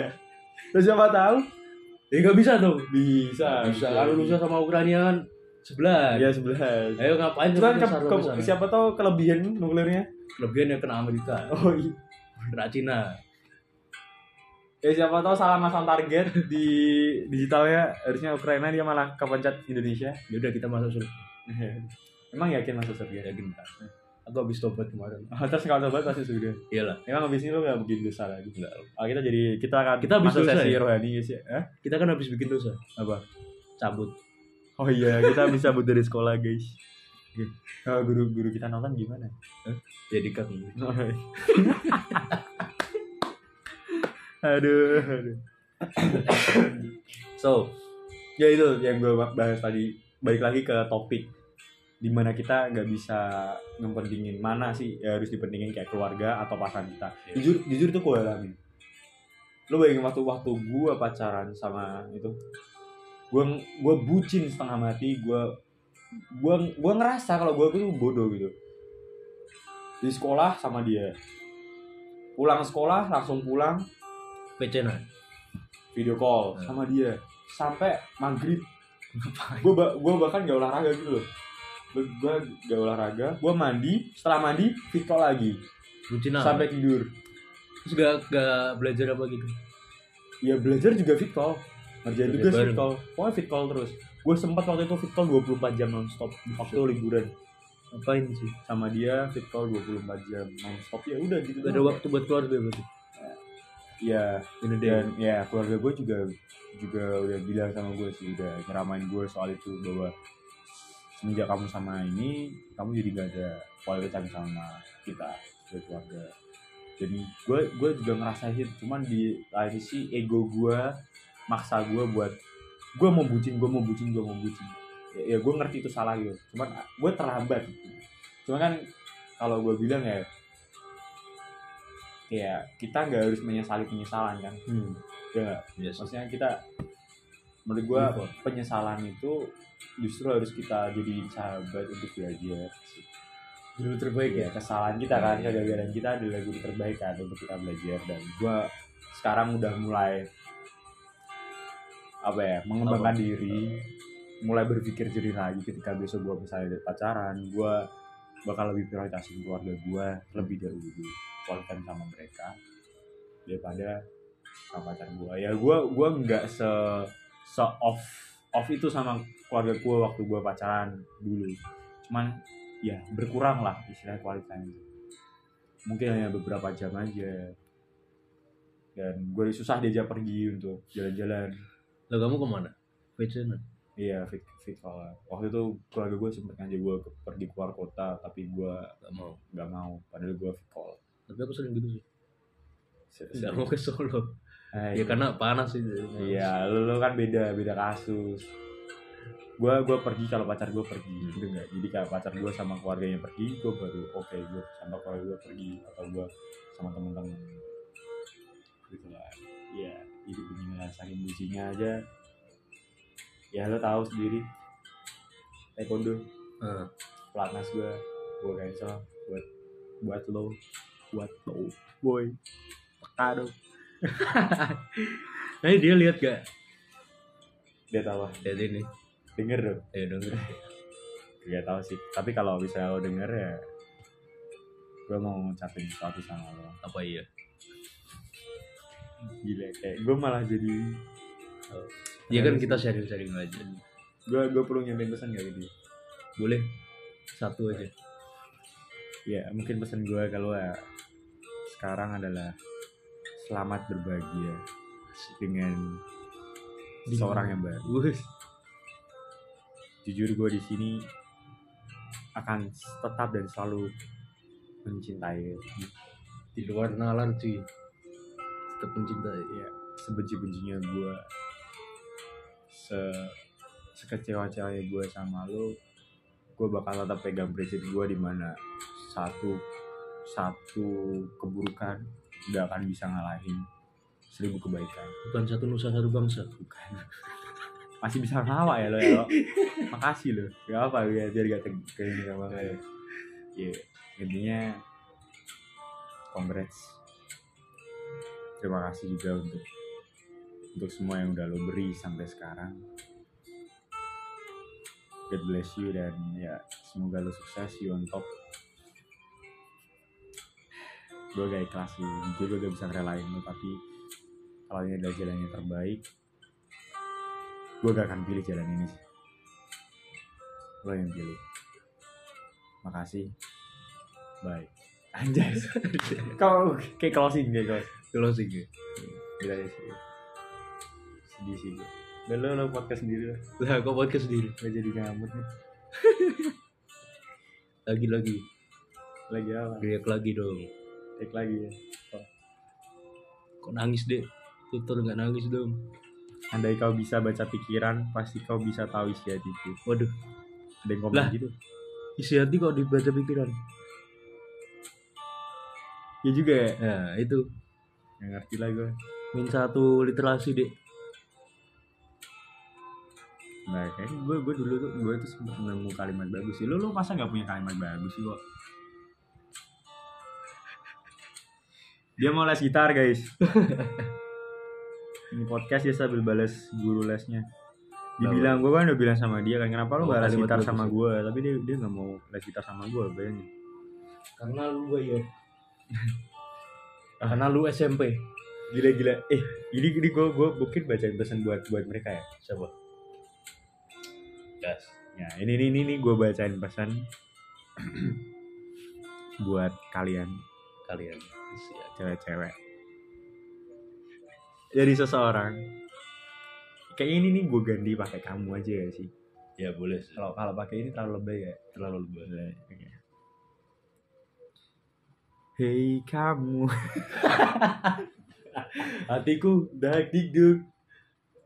Terus 0.69 0.83
siapa 0.83 1.07
tahu? 1.07 1.39
Ya 2.09 2.17
nggak 2.19 2.35
bisa 2.35 2.51
tuh. 2.57 2.75
bisa 2.91 3.63
Bisa. 3.65 3.87
kalau 3.89 4.13
Rusia 4.13 4.35
sama 4.35 4.59
Ukraina 4.59 4.99
kan 5.03 5.17
sebelah. 5.61 6.13
ya 6.13 6.27
sebelah 6.27 6.59
Ayo 6.93 7.15
ngapain 7.15 7.49
Cuman 7.49 7.73
kita 7.73 7.87
ke- 8.03 8.35
ke- 8.35 8.43
siapa 8.43 8.67
tahu 8.67 8.93
kelebihan 8.93 9.39
nuklirnya? 9.41 10.03
Kelebihan 10.33 10.67
ya 10.67 10.77
kena 10.77 10.99
Amerika, 10.99 11.47
oh 11.49 11.71
iya. 11.71 11.89
Kena 12.45 12.67
Cina. 12.67 12.99
ya 14.77 14.91
siapa 14.91 15.23
tahu 15.23 15.31
salah 15.31 15.55
masang 15.57 15.87
target 15.87 16.27
di 16.45 16.67
digitalnya. 17.25 17.87
Harusnya 18.03 18.29
Ukraina 18.29 18.67
dia 18.67 18.83
malah 18.83 19.15
kepencet 19.15 19.63
Indonesia. 19.65 20.11
Ya 20.27 20.35
udah 20.37 20.51
kita 20.51 20.67
masuk 20.67 20.99
surga. 20.99 21.11
emang 22.29 22.51
yakin 22.51 22.75
masuk 22.75 22.91
surga? 22.93 23.31
Yakin 23.31 23.47
kan? 23.47 23.67
Aku 24.23 24.39
habis 24.39 24.55
tobat 24.57 24.87
kemarin. 24.87 25.19
Oh, 25.27 25.43
terus 25.51 25.63
kalau 25.63 25.83
sobat 25.83 25.99
pasti 26.01 26.23
surga 26.23 26.55
Iyalah. 26.69 26.95
emang 27.03 27.27
habis 27.27 27.43
ini 27.43 27.51
lo 27.51 27.59
gak 27.59 27.75
bikin 27.83 28.07
dosa 28.07 28.23
lagi 28.25 28.47
Enggak. 28.49 28.71
Ah, 28.95 29.03
kita 29.03 29.19
jadi 29.19 29.41
kita 29.59 29.75
akan 29.77 29.95
Kita 29.99 30.13
habis 30.17 30.31
dosa 30.33 30.51
sesi 30.55 30.71
ya? 30.71 30.79
rohani 30.79 31.09
guys 31.13 31.27
ya 31.27 31.39
Hah? 31.45 31.63
Kita 31.77 31.95
kan 31.97 32.07
habis 32.07 32.27
bikin 32.27 32.47
dosa. 32.47 32.71
apa 32.95 33.19
Cabut. 33.75 34.09
oh 34.75 34.87
iya 34.87 35.19
kita 35.19 35.51
bisa 35.51 35.69
cabut 35.69 35.83
dari 35.83 35.99
sekolah 35.99 36.39
guys 36.39 36.63
Kalau 37.83 38.01
guru 38.03 38.29
guru 38.29 38.47
kita 38.47 38.65
nonton 38.67 38.95
gimana 38.95 39.27
Jadi 40.07 40.29
kan. 40.31 40.47
aduh, 44.43 44.99
aduh. 44.99 45.37
so 47.35 47.67
ya 48.35 48.47
itu 48.49 48.65
yang 48.79 48.99
gue 48.99 49.13
bahas 49.33 49.59
tadi 49.59 49.91
balik 50.19 50.41
lagi 50.41 50.61
ke 50.61 50.75
topik 50.87 51.27
di 52.03 52.11
mana 52.11 52.35
kita 52.35 52.67
nggak 52.67 52.87
bisa 52.91 53.19
ngepentingin 53.79 54.43
mana 54.43 54.75
sih 54.75 54.99
ya 54.99 55.15
harus 55.15 55.31
dipentingin 55.31 55.71
kayak 55.71 55.87
keluarga 55.87 56.43
atau 56.43 56.59
pasangan 56.59 56.91
kita. 56.91 57.07
Iya. 57.31 57.33
jujur 57.39 57.55
jujur 57.63 57.87
itu 57.95 57.99
gue 58.03 58.17
alamin 58.19 58.53
lo 59.71 59.79
bayangin 59.79 60.03
waktu 60.03 60.19
waktu 60.19 60.51
gue 60.51 60.91
pacaran 60.99 61.55
sama 61.55 62.03
itu 62.11 62.27
gue 63.31 63.43
gue 63.79 63.95
bucin 64.03 64.51
setengah 64.51 64.75
mati 64.75 65.15
gue 65.15 65.41
gue 66.43 66.55
gue 66.75 66.93
ngerasa 66.99 67.39
kalau 67.39 67.55
gue 67.55 67.71
tuh 67.71 67.95
bodoh 67.95 68.27
gitu. 68.35 68.51
Di 70.03 70.11
sekolah 70.11 70.59
sama 70.59 70.83
dia. 70.83 71.15
Pulang 72.35 72.59
sekolah 72.59 73.07
langsung 73.07 73.39
pulang. 73.39 73.79
PC 74.59 74.83
nah. 74.83 74.99
video 75.95 76.19
call 76.19 76.59
Hmm. 76.59 76.67
sama 76.67 76.83
dia. 76.83 77.15
Sampai 77.47 77.95
maghrib. 78.19 78.59
Gue 79.63 79.71
ba 79.71 79.95
gue 79.95 80.13
bahkan 80.19 80.43
gak 80.43 80.59
olahraga 80.59 80.91
gitu 80.91 81.17
loh 81.17 81.25
gue 81.95 82.35
gak 82.63 82.75
olahraga 82.75 83.27
gue 83.35 83.53
mandi 83.53 83.93
setelah 84.11 84.39
mandi 84.41 84.65
call 85.03 85.21
lagi 85.23 85.53
apa? 86.03 86.41
sampai 86.43 86.67
tidur 86.67 87.05
Terus 87.83 87.93
gak, 87.93 88.13
gak 88.29 88.79
belajar 88.79 89.11
apa 89.11 89.23
gitu? 89.27 89.47
ya 90.39 90.55
belajar 90.55 90.91
juga 90.93 91.13
fit 91.15 91.31
call 91.31 91.53
ngerjain 92.03 92.29
Kerja 92.29 92.37
tugas 92.37 92.51
fit 92.51 92.59
bareng. 92.59 92.75
call 92.75 92.91
pokoknya 93.13 93.33
fit 93.33 93.47
call 93.47 93.65
terus 93.67 93.91
gue 94.19 94.35
sempat 94.35 94.63
waktu 94.63 94.83
itu 94.83 94.95
fit 94.97 95.11
call 95.11 95.27
24 95.29 95.75
jam 95.75 95.89
nonstop 95.89 96.31
waktu 96.53 96.79
liburan 96.89 97.25
Ngapain 97.89 98.25
sih? 98.27 98.49
sama 98.63 98.87
dia 98.87 99.29
fit 99.29 99.45
call 99.47 99.69
24 99.69 100.03
jam 100.25 100.45
nonstop 100.49 101.01
ya 101.05 101.15
udah 101.17 101.39
gitu 101.39 101.57
Gak 101.59 101.71
ada 101.71 101.81
waktu 101.83 102.05
buat 102.07 102.23
keluarga 102.23 102.55
berarti? 102.57 102.83
ya 104.01 104.25
Ini 104.59 104.75
dia. 104.77 104.91
dan 104.99 105.05
ya 105.15 105.35
keluarga 105.45 105.75
gue 105.77 105.91
juga 105.95 106.17
juga 106.75 107.03
udah 107.21 107.39
bilang 107.39 107.69
sama 107.69 107.93
gue 107.93 108.09
sih 108.13 108.33
udah 108.33 108.51
nyeramain 108.65 109.05
gue 109.05 109.23
soal 109.25 109.49
itu 109.49 109.69
bahwa 109.79 110.09
semenjak 111.23 111.47
kamu 111.47 111.71
sama 111.71 112.03
ini 112.03 112.51
kamu 112.75 112.99
jadi 112.99 113.09
gak 113.15 113.27
ada 113.31 113.47
quality 113.87 114.11
time 114.11 114.27
sama 114.27 114.65
kita 115.07 115.31
sebagai 115.63 115.87
keluarga 115.87 116.23
jadi 116.99 117.19
gue 117.23 117.59
gue 117.79 117.89
juga 118.03 118.13
ngerasain 118.19 118.59
itu 118.59 118.73
cuman 118.83 119.07
di 119.07 119.39
lain 119.55 119.71
sisi 119.71 120.11
ego 120.11 120.43
gue 120.51 120.75
maksa 121.47 121.79
gue 121.87 122.03
buat 122.11 122.35
gue 122.99 123.09
mau 123.09 123.23
bucin 123.23 123.55
gue 123.55 123.69
mau 123.71 123.79
bucin 123.79 124.11
gue 124.11 124.19
mau 124.19 124.35
bucin 124.35 124.67
ya, 125.15 125.23
ya 125.31 125.37
gue 125.39 125.53
ngerti 125.55 125.79
itu 125.79 125.89
salah 125.89 126.19
gitu 126.19 126.35
cuman 126.51 126.67
gue 126.75 127.11
terlambat 127.15 127.63
cuman 128.43 128.59
kan 128.59 128.73
kalau 129.39 129.63
gue 129.63 129.79
bilang 129.79 130.03
ya 130.03 130.19
kayak 132.27 132.67
kita 132.75 132.99
nggak 133.07 133.23
harus 133.31 133.41
menyesali 133.47 133.87
penyesalan 133.87 134.43
kan 134.43 134.55
Hmm. 134.67 134.91
ya? 135.31 135.63
Yes. 135.79 136.03
maksudnya 136.03 136.27
kita 136.27 136.49
menurut 137.63 138.19
on. 138.19 138.29
penyesalan 138.43 138.99
itu 139.07 139.47
justru 139.99 140.27
harus 140.27 140.51
kita 140.51 140.91
jadi 140.91 141.15
sahabat 141.31 141.85
untuk 141.87 142.09
belajar 142.15 142.67
Guru 143.73 143.97
terbaik 143.97 144.37
ya 144.37 144.45
ya. 144.45 144.47
kesalahan 144.53 145.01
kita 145.01 145.17
kan 145.17 145.41
Iya. 145.41 145.49
kegagalan 145.49 145.89
kita 145.89 146.09
adalah 146.21 146.39
guru 146.45 146.59
terbaik 146.61 146.97
kan 147.01 147.15
untuk 147.17 147.37
kita 147.41 147.55
belajar 147.57 147.99
dan 148.05 148.21
gua 148.37 148.55
sekarang 149.17 149.47
udah 149.57 149.73
mulai 149.81 150.13
apa 152.23 152.41
ya 152.41 152.57
mengembangkan 152.63 153.15
diri 153.17 153.81
mulai 154.45 154.63
berpikir 154.67 155.09
jernih 155.09 155.33
lagi 155.33 155.59
ketika 155.65 155.97
besok 155.97 156.21
gua 156.21 156.35
misalnya 156.37 156.75
ada 156.75 156.79
pacaran 156.85 157.35
gua 157.49 157.89
bakal 158.45 158.75
lebih 158.75 158.93
prioritasin 158.93 159.41
keluarga 159.41 159.73
gua 159.89 160.07
lebih 160.37 160.61
dahulu 160.61 161.03
kualitas 161.49 161.79
sama 161.81 162.05
mereka 162.13 162.47
daripada 163.49 163.89
sama 164.69 164.93
pacar 164.93 165.09
gua 165.17 165.33
ya 165.33 165.49
gua 165.57 165.81
gua 165.89 166.07
nggak 166.13 166.45
se 166.45 166.69
se 167.47 167.61
off 167.61 168.01
off 168.53 168.67
itu 168.69 168.87
sama 168.87 169.19
keluarga 169.49 169.73
gua 169.81 170.09
waktu 170.09 170.21
gua 170.25 170.39
pacaran 170.41 170.97
dulu 171.19 171.47
cuman 172.07 172.37
ya 172.83 172.99
berkurang 173.15 173.63
lah 173.63 173.79
istilah 173.87 174.19
kualitasnya 174.19 174.75
mungkin 175.87 176.07
hanya 176.15 176.27
beberapa 176.31 176.71
jam 176.75 176.91
aja 176.95 177.51
dan 178.93 179.15
gue 179.33 179.49
susah 179.49 179.81
diajak 179.81 180.05
pergi 180.05 180.53
untuk 180.53 180.85
jalan-jalan 180.93 181.49
Lah 182.13 182.17
kamu 182.21 182.35
ke 182.37 182.47
mana? 182.47 182.69
Nah. 182.69 183.61
iya 183.97 184.21
fit 184.29 184.43
fit 184.61 184.77
waktu 185.29 185.49
itu 185.49 185.61
keluarga 185.89 186.15
gue 186.17 186.29
sempet 186.29 186.55
ngajak 186.57 186.79
gue 186.81 186.95
ke, 187.01 187.09
pergi 187.25 187.45
keluar 187.49 187.71
kota 187.73 188.17
tapi 188.21 188.49
gue 188.49 188.73
Gak 189.01 189.13
mau. 189.17 189.37
nggak 189.49 189.69
mau 189.69 189.97
padahal 190.13 190.33
gue 190.37 190.51
fit 190.53 190.67
call 190.69 190.93
Tapi 191.23 191.39
aku 191.39 191.53
sering 191.55 191.73
gitu 191.73 191.87
sih. 191.97 192.03
Gak 193.39 193.53
mau 193.55 193.63
ke 193.63 193.79
Solo. 193.79 194.42
Eh, 194.73 194.97
Ya 194.97 195.03
karena 195.05 195.37
panas 195.37 195.69
sih. 195.69 195.85
iya 196.19 196.65
lu, 196.65 196.89
lu 196.89 196.97
kan 196.97 197.13
beda 197.13 197.53
beda 197.53 197.73
kasus. 197.73 198.41
Gue 199.53 199.69
gue 199.85 199.97
pergi 200.01 200.25
kalau 200.25 200.49
pacar 200.49 200.73
gue 200.73 200.81
pergi 200.81 201.13
Hmm. 201.13 201.29
gitu 201.29 201.45
nggak? 201.47 201.67
Jadi 201.69 201.87
kalau 201.89 202.07
pacar 202.09 202.33
gue 202.33 202.51
sama 202.51 202.73
keluarganya 202.81 203.21
pergi 203.21 203.53
gue 203.55 203.69
baru 203.71 204.01
oke 204.17 204.33
gue 204.33 204.63
sama 204.75 204.97
keluarga 204.97 205.23
gue 205.23 205.39
pergi 205.39 205.69
atau 205.85 206.03
gue 206.09 206.25
sama 206.73 206.89
temen-temen. 206.89 207.37
Gitu 208.89 209.07
lah. 209.13 209.29
Ya 209.73 209.93
hidup 210.25 210.45
ini 210.49 210.73
saking 210.89 211.19
bucinya 211.21 211.63
aja. 211.69 211.91
Ya 213.53 213.69
lo 213.69 213.77
tahu 213.77 214.01
sendiri. 214.09 214.41
Taekwondo. 215.77 216.17
Nah, 216.57 216.89
pelatnas 217.29 217.69
gue 217.69 217.91
gue 218.41 218.53
cancel 218.57 218.89
buat 219.29 219.45
buat 220.01 220.23
lo. 220.27 220.49
Buat 221.13 221.29
lo 221.45 221.69
boy. 222.01 222.33
Peka 222.97 223.37
dong 223.37 223.51
nah 225.63 225.69
dia 225.69 225.93
lihat 225.95 226.17
gak? 226.19 226.39
dia 227.87 228.01
tahu 228.01 228.25
Lihat 228.41 228.57
ini. 228.59 228.81
denger 229.33 229.59
dong 229.61 229.79
Ya 229.93 230.05
dong. 230.09 230.23
Gak 231.43 231.63
tahu 231.63 231.79
sih. 231.83 231.97
Tapi 232.11 232.31
kalau 232.31 232.57
misalnya 232.57 232.95
lo 232.95 232.99
denger 232.99 233.29
ya, 233.29 233.53
gue 235.05 235.17
mau 235.19 235.35
ngucapin 235.37 235.85
sesuatu 235.85 236.17
sama 236.23 236.49
lo. 236.55 236.73
Apa 236.81 236.99
iya? 237.03 237.21
Gila, 239.43 239.67
kayak 239.77 239.97
gue 240.03 240.15
malah 240.15 240.41
jadi. 240.43 240.73
Ya 242.31 242.41
kan 242.41 242.55
kita 242.57 242.75
sharing-sharing 242.75 243.29
aja. 243.35 243.61
Gue 244.25 244.41
gue 244.49 244.63
perlu 244.63 244.81
nyampein 244.87 245.11
pesan 245.11 245.35
gak 245.35 245.45
gitu? 245.51 245.67
Boleh. 246.39 246.63
Satu 247.37 247.69
aja. 247.69 247.87
Ya 249.23 249.47
mungkin 249.53 249.79
pesan 249.79 250.03
gue 250.03 250.23
kalau 250.31 250.51
ya 250.55 250.73
sekarang 251.77 252.17
adalah 252.17 252.55
selamat 253.43 253.91
berbahagia 253.91 254.55
dengan 255.35 255.99
seorang 257.11 257.51
yang 257.51 257.61
baru. 257.61 258.07
Jujur 260.07 260.29
gue 260.31 260.49
di 260.55 260.61
sini 260.63 260.91
akan 262.39 262.71
tetap 262.71 263.29
dan 263.35 263.45
selalu 263.51 263.91
mencintai 264.87 265.59
Di 266.53 266.61
luar 266.69 266.95
nalar 266.95 267.35
cuy. 267.35 267.59
Tetap 268.79 268.91
mencintai. 268.95 269.43
ya 269.59 269.67
sebenci-bencinya 269.93 270.77
gue 270.83 271.13
se 272.67 272.99
sekecewa-cewanya 273.93 274.83
gue 274.89 275.03
sama 275.07 275.45
lo 275.47 275.71
gue 276.57 276.67
bakal 276.67 277.05
tetap 277.05 277.19
pegang 277.21 277.53
prinsip 277.53 277.79
gue 277.79 278.05
di 278.09 278.17
mana 278.17 278.51
satu 279.13 279.55
satu 280.33 280.89
keburukan 281.37 282.03
gak 282.51 282.67
akan 282.67 282.89
bisa 282.89 283.07
ngalahin 283.07 283.57
seribu 284.27 284.57
kebaikan. 284.59 285.07
Bukan 285.29 285.43
satu 285.45 285.65
nusa 285.69 285.87
satu 285.93 286.09
bangsa. 286.09 286.43
bukan. 286.49 286.99
Masih 288.03 288.19
bisa 288.19 288.43
ngawak 288.43 288.83
ya 288.83 288.87
lo 288.91 288.97
ya 288.99 289.11
lo. 289.15 289.25
Makasih 289.93 290.29
lo. 290.35 290.45
Gak 290.67 290.91
apa 290.91 291.07
ya 291.07 291.31
biar 291.31 291.45
gak 291.55 291.61
gini 291.95 292.23
sama 292.25 292.51
ya. 292.51 292.75
Ya 293.55 293.71
intinya 294.19 294.59
congrats. 296.33 296.91
Terima 298.59 298.89
kasih 298.89 299.13
juga 299.15 299.39
untuk 299.39 299.63
untuk 300.73 300.89
semua 300.89 301.21
yang 301.21 301.37
udah 301.37 301.45
lo 301.47 301.57
beri 301.69 301.93
sampai 301.93 302.25
sekarang. 302.25 302.73
God 305.31 305.43
bless 305.47 305.69
you 305.79 305.93
dan 305.95 306.13
ya 306.35 306.59
semoga 306.91 307.23
lo 307.23 307.31
sukses 307.31 307.79
you 307.79 307.93
on 307.93 308.03
top 308.09 308.25
gue 311.33 311.45
gak 311.49 311.65
ikhlas 311.65 311.89
sih 311.97 312.05
jujur 312.37 312.57
gue 312.57 312.69
gak 312.69 312.73
bisa 312.77 312.85
ngerelain 312.89 313.25
lo 313.33 313.41
tapi 313.41 313.69
kalau 314.69 314.81
ini 314.85 315.01
adalah 315.01 315.15
jalan 315.17 315.37
yang 315.41 315.51
terbaik 315.53 315.99
gue 317.83 317.91
gak 317.91 318.07
akan 318.07 318.23
pilih 318.23 318.43
jalan 318.47 318.67
ini 318.79 318.85
sih. 318.87 319.01
Lo 320.87 320.91
yang 320.95 321.11
pilih. 321.11 321.39
Makasih. 322.87 323.27
Bye. 324.39 324.67
Anjay. 325.19 325.51
Kau 326.39 326.79
kayak 326.95 327.11
closing 327.11 327.51
deh 327.51 327.67
kau 327.67 327.77
closing 328.15 328.47
ya 328.47 328.63
gila 329.43 329.55
ya 329.59 329.67
sih. 329.67 329.85
Sedih 331.27 331.57
sih 331.59 331.71
gue 331.75 331.89
dan 332.31 332.39
lo 332.39 332.55
lo 332.55 332.71
podcast 332.71 333.03
sendiri 333.03 333.35
lah. 333.35 333.39
Lah 333.59 333.83
kok 333.83 333.95
podcast 333.99 334.31
sendiri. 334.31 334.47
Gak 334.55 334.71
jadi 334.71 334.89
ngamut 334.95 335.29
nih. 335.35 335.47
Lagi 337.91 338.07
lagi 338.07 338.37
lagi 339.27 339.51
apa? 339.59 339.75
Teriak 339.83 340.05
lagi 340.07 340.31
dong 340.31 340.82
take 341.23 341.33
lagi 341.33 341.55
ya. 341.63 341.69
Kok 343.63 343.71
nangis 343.71 344.03
deh 344.03 344.27
tutur 344.67 344.99
nggak 344.99 345.15
nangis 345.15 345.47
dong 345.47 345.71
andai 346.51 346.75
kau 346.75 346.91
bisa 346.91 347.23
baca 347.23 347.47
pikiran 347.47 348.11
pasti 348.11 348.41
kau 348.43 348.59
bisa 348.59 348.83
tahu 348.91 349.15
isi 349.15 349.31
hatiku 349.31 349.71
waduh. 349.87 350.11
Ada 350.83 350.91
yang 350.91 351.13
Lah. 351.15 351.27
gitu? 351.31 351.47
isi 352.19 352.35
hati 352.35 352.59
kok 352.59 352.75
dibaca 352.75 353.09
pikiran? 353.09 353.49
Ya 356.27 356.31
juga 356.35 356.53
ya? 356.53 356.69
Ya 356.77 356.95
itu. 357.23 357.47
Nggak 358.19 358.29
ngerti 358.35 358.55
lah 358.59 358.69
gue 358.75 358.89
min 359.33 359.49
satu 359.49 360.05
literasi 360.05 360.53
deh 360.53 360.69
nah 363.63 363.87
kayaknya 363.95 364.17
gue 364.27 364.37
gue 364.43 364.53
dulu 364.59 364.73
tuh 364.75 364.91
gue 364.99 365.13
tuh 365.23 365.29
sempet 365.39 365.55
nemu 365.55 365.89
kalimat 365.95 366.27
bagus 366.27 366.59
sih. 366.59 366.67
Lo 366.67 366.75
lo 366.75 366.91
masa 366.91 367.15
nggak 367.15 367.31
punya 367.31 367.47
kalimat 367.47 367.75
bagus 367.79 368.11
sih 368.11 368.21
kok 368.21 368.39
dia 372.13 372.29
mau 372.29 372.45
les 372.45 372.61
gitar 372.61 372.93
guys. 372.93 373.21
Ini 375.33 375.49
podcast 375.49 375.81
dia 375.81 375.95
sambil 375.97 376.21
balas 376.21 376.69
guru 376.77 377.01
lesnya. 377.01 377.41
Dibilang 378.21 378.61
gue 378.61 378.69
kan 378.69 378.85
udah 378.85 378.99
bilang 378.99 379.17
sama 379.17 379.41
dia 379.41 379.57
kan 379.57 379.73
kenapa 379.73 379.97
lo 379.97 380.05
Oh, 380.05 380.13
gak 380.13 380.29
les 380.29 380.37
gitar 380.37 380.61
sama 380.61 380.85
gue 380.85 381.25
tapi 381.25 381.41
dia 381.41 381.57
dia 381.65 381.75
nggak 381.81 381.89
mau 381.89 382.13
les 382.29 382.43
gitar 382.45 382.61
sama 382.61 382.85
gue 382.85 383.01
bayangin. 383.17 383.49
Karena 384.37 384.69
lu 384.69 384.93
gue 384.93 385.01
ya 385.01 385.19
karena 387.25 387.49
lu 387.49 387.65
SMP 387.65 388.13
gila 388.77 388.89
gila. 388.93 389.13
Eh 389.33 389.41
ini 389.73 389.89
ini 389.97 390.09
gue 390.13 390.25
gue 390.37 390.49
mungkin 390.53 390.81
bacain 390.85 391.17
pesan 391.17 391.41
buat 391.41 391.65
buat 391.65 391.89
mereka 391.89 392.13
ya. 392.13 392.23
Siapa? 392.45 392.69
Gas. 394.61 394.85
Ya 395.17 395.29
ini 395.41 395.57
ini 395.57 395.65
ini, 395.73 395.79
ini 395.81 395.93
gue 395.97 396.13
bacain 396.13 396.61
pesan 396.61 396.93
buat 399.49 399.73
kalian. 399.89 400.29
Kalian 400.85 401.42
Siap. 401.53 402.01
cewek-cewek. 402.01 402.49
Dari 404.73 404.93
seseorang. 404.97 405.53
Kayaknya 406.97 407.15
ini 407.21 407.29
nih 407.37 407.45
gue 407.49 407.61
ganti 407.61 407.93
pakai 407.93 408.19
kamu 408.21 408.57
aja 408.57 408.73
ya 408.73 408.89
sih. 408.89 409.09
Ya 409.57 409.73
boleh 409.77 410.01
sih. 410.01 410.13
kalau 410.17 410.33
kalau 410.33 410.57
pakai 410.57 410.81
ini 410.81 410.89
terlalu 410.89 411.21
lebay 411.21 411.45
ya? 411.45 411.53
Terlalu 411.77 412.09
lebih 412.09 412.25
Oke. 412.25 412.89
Hei 415.61 416.01
kamu. 416.09 416.65
Hatiku 419.09 419.69
dak 419.77 420.09
dikduk 420.09 420.65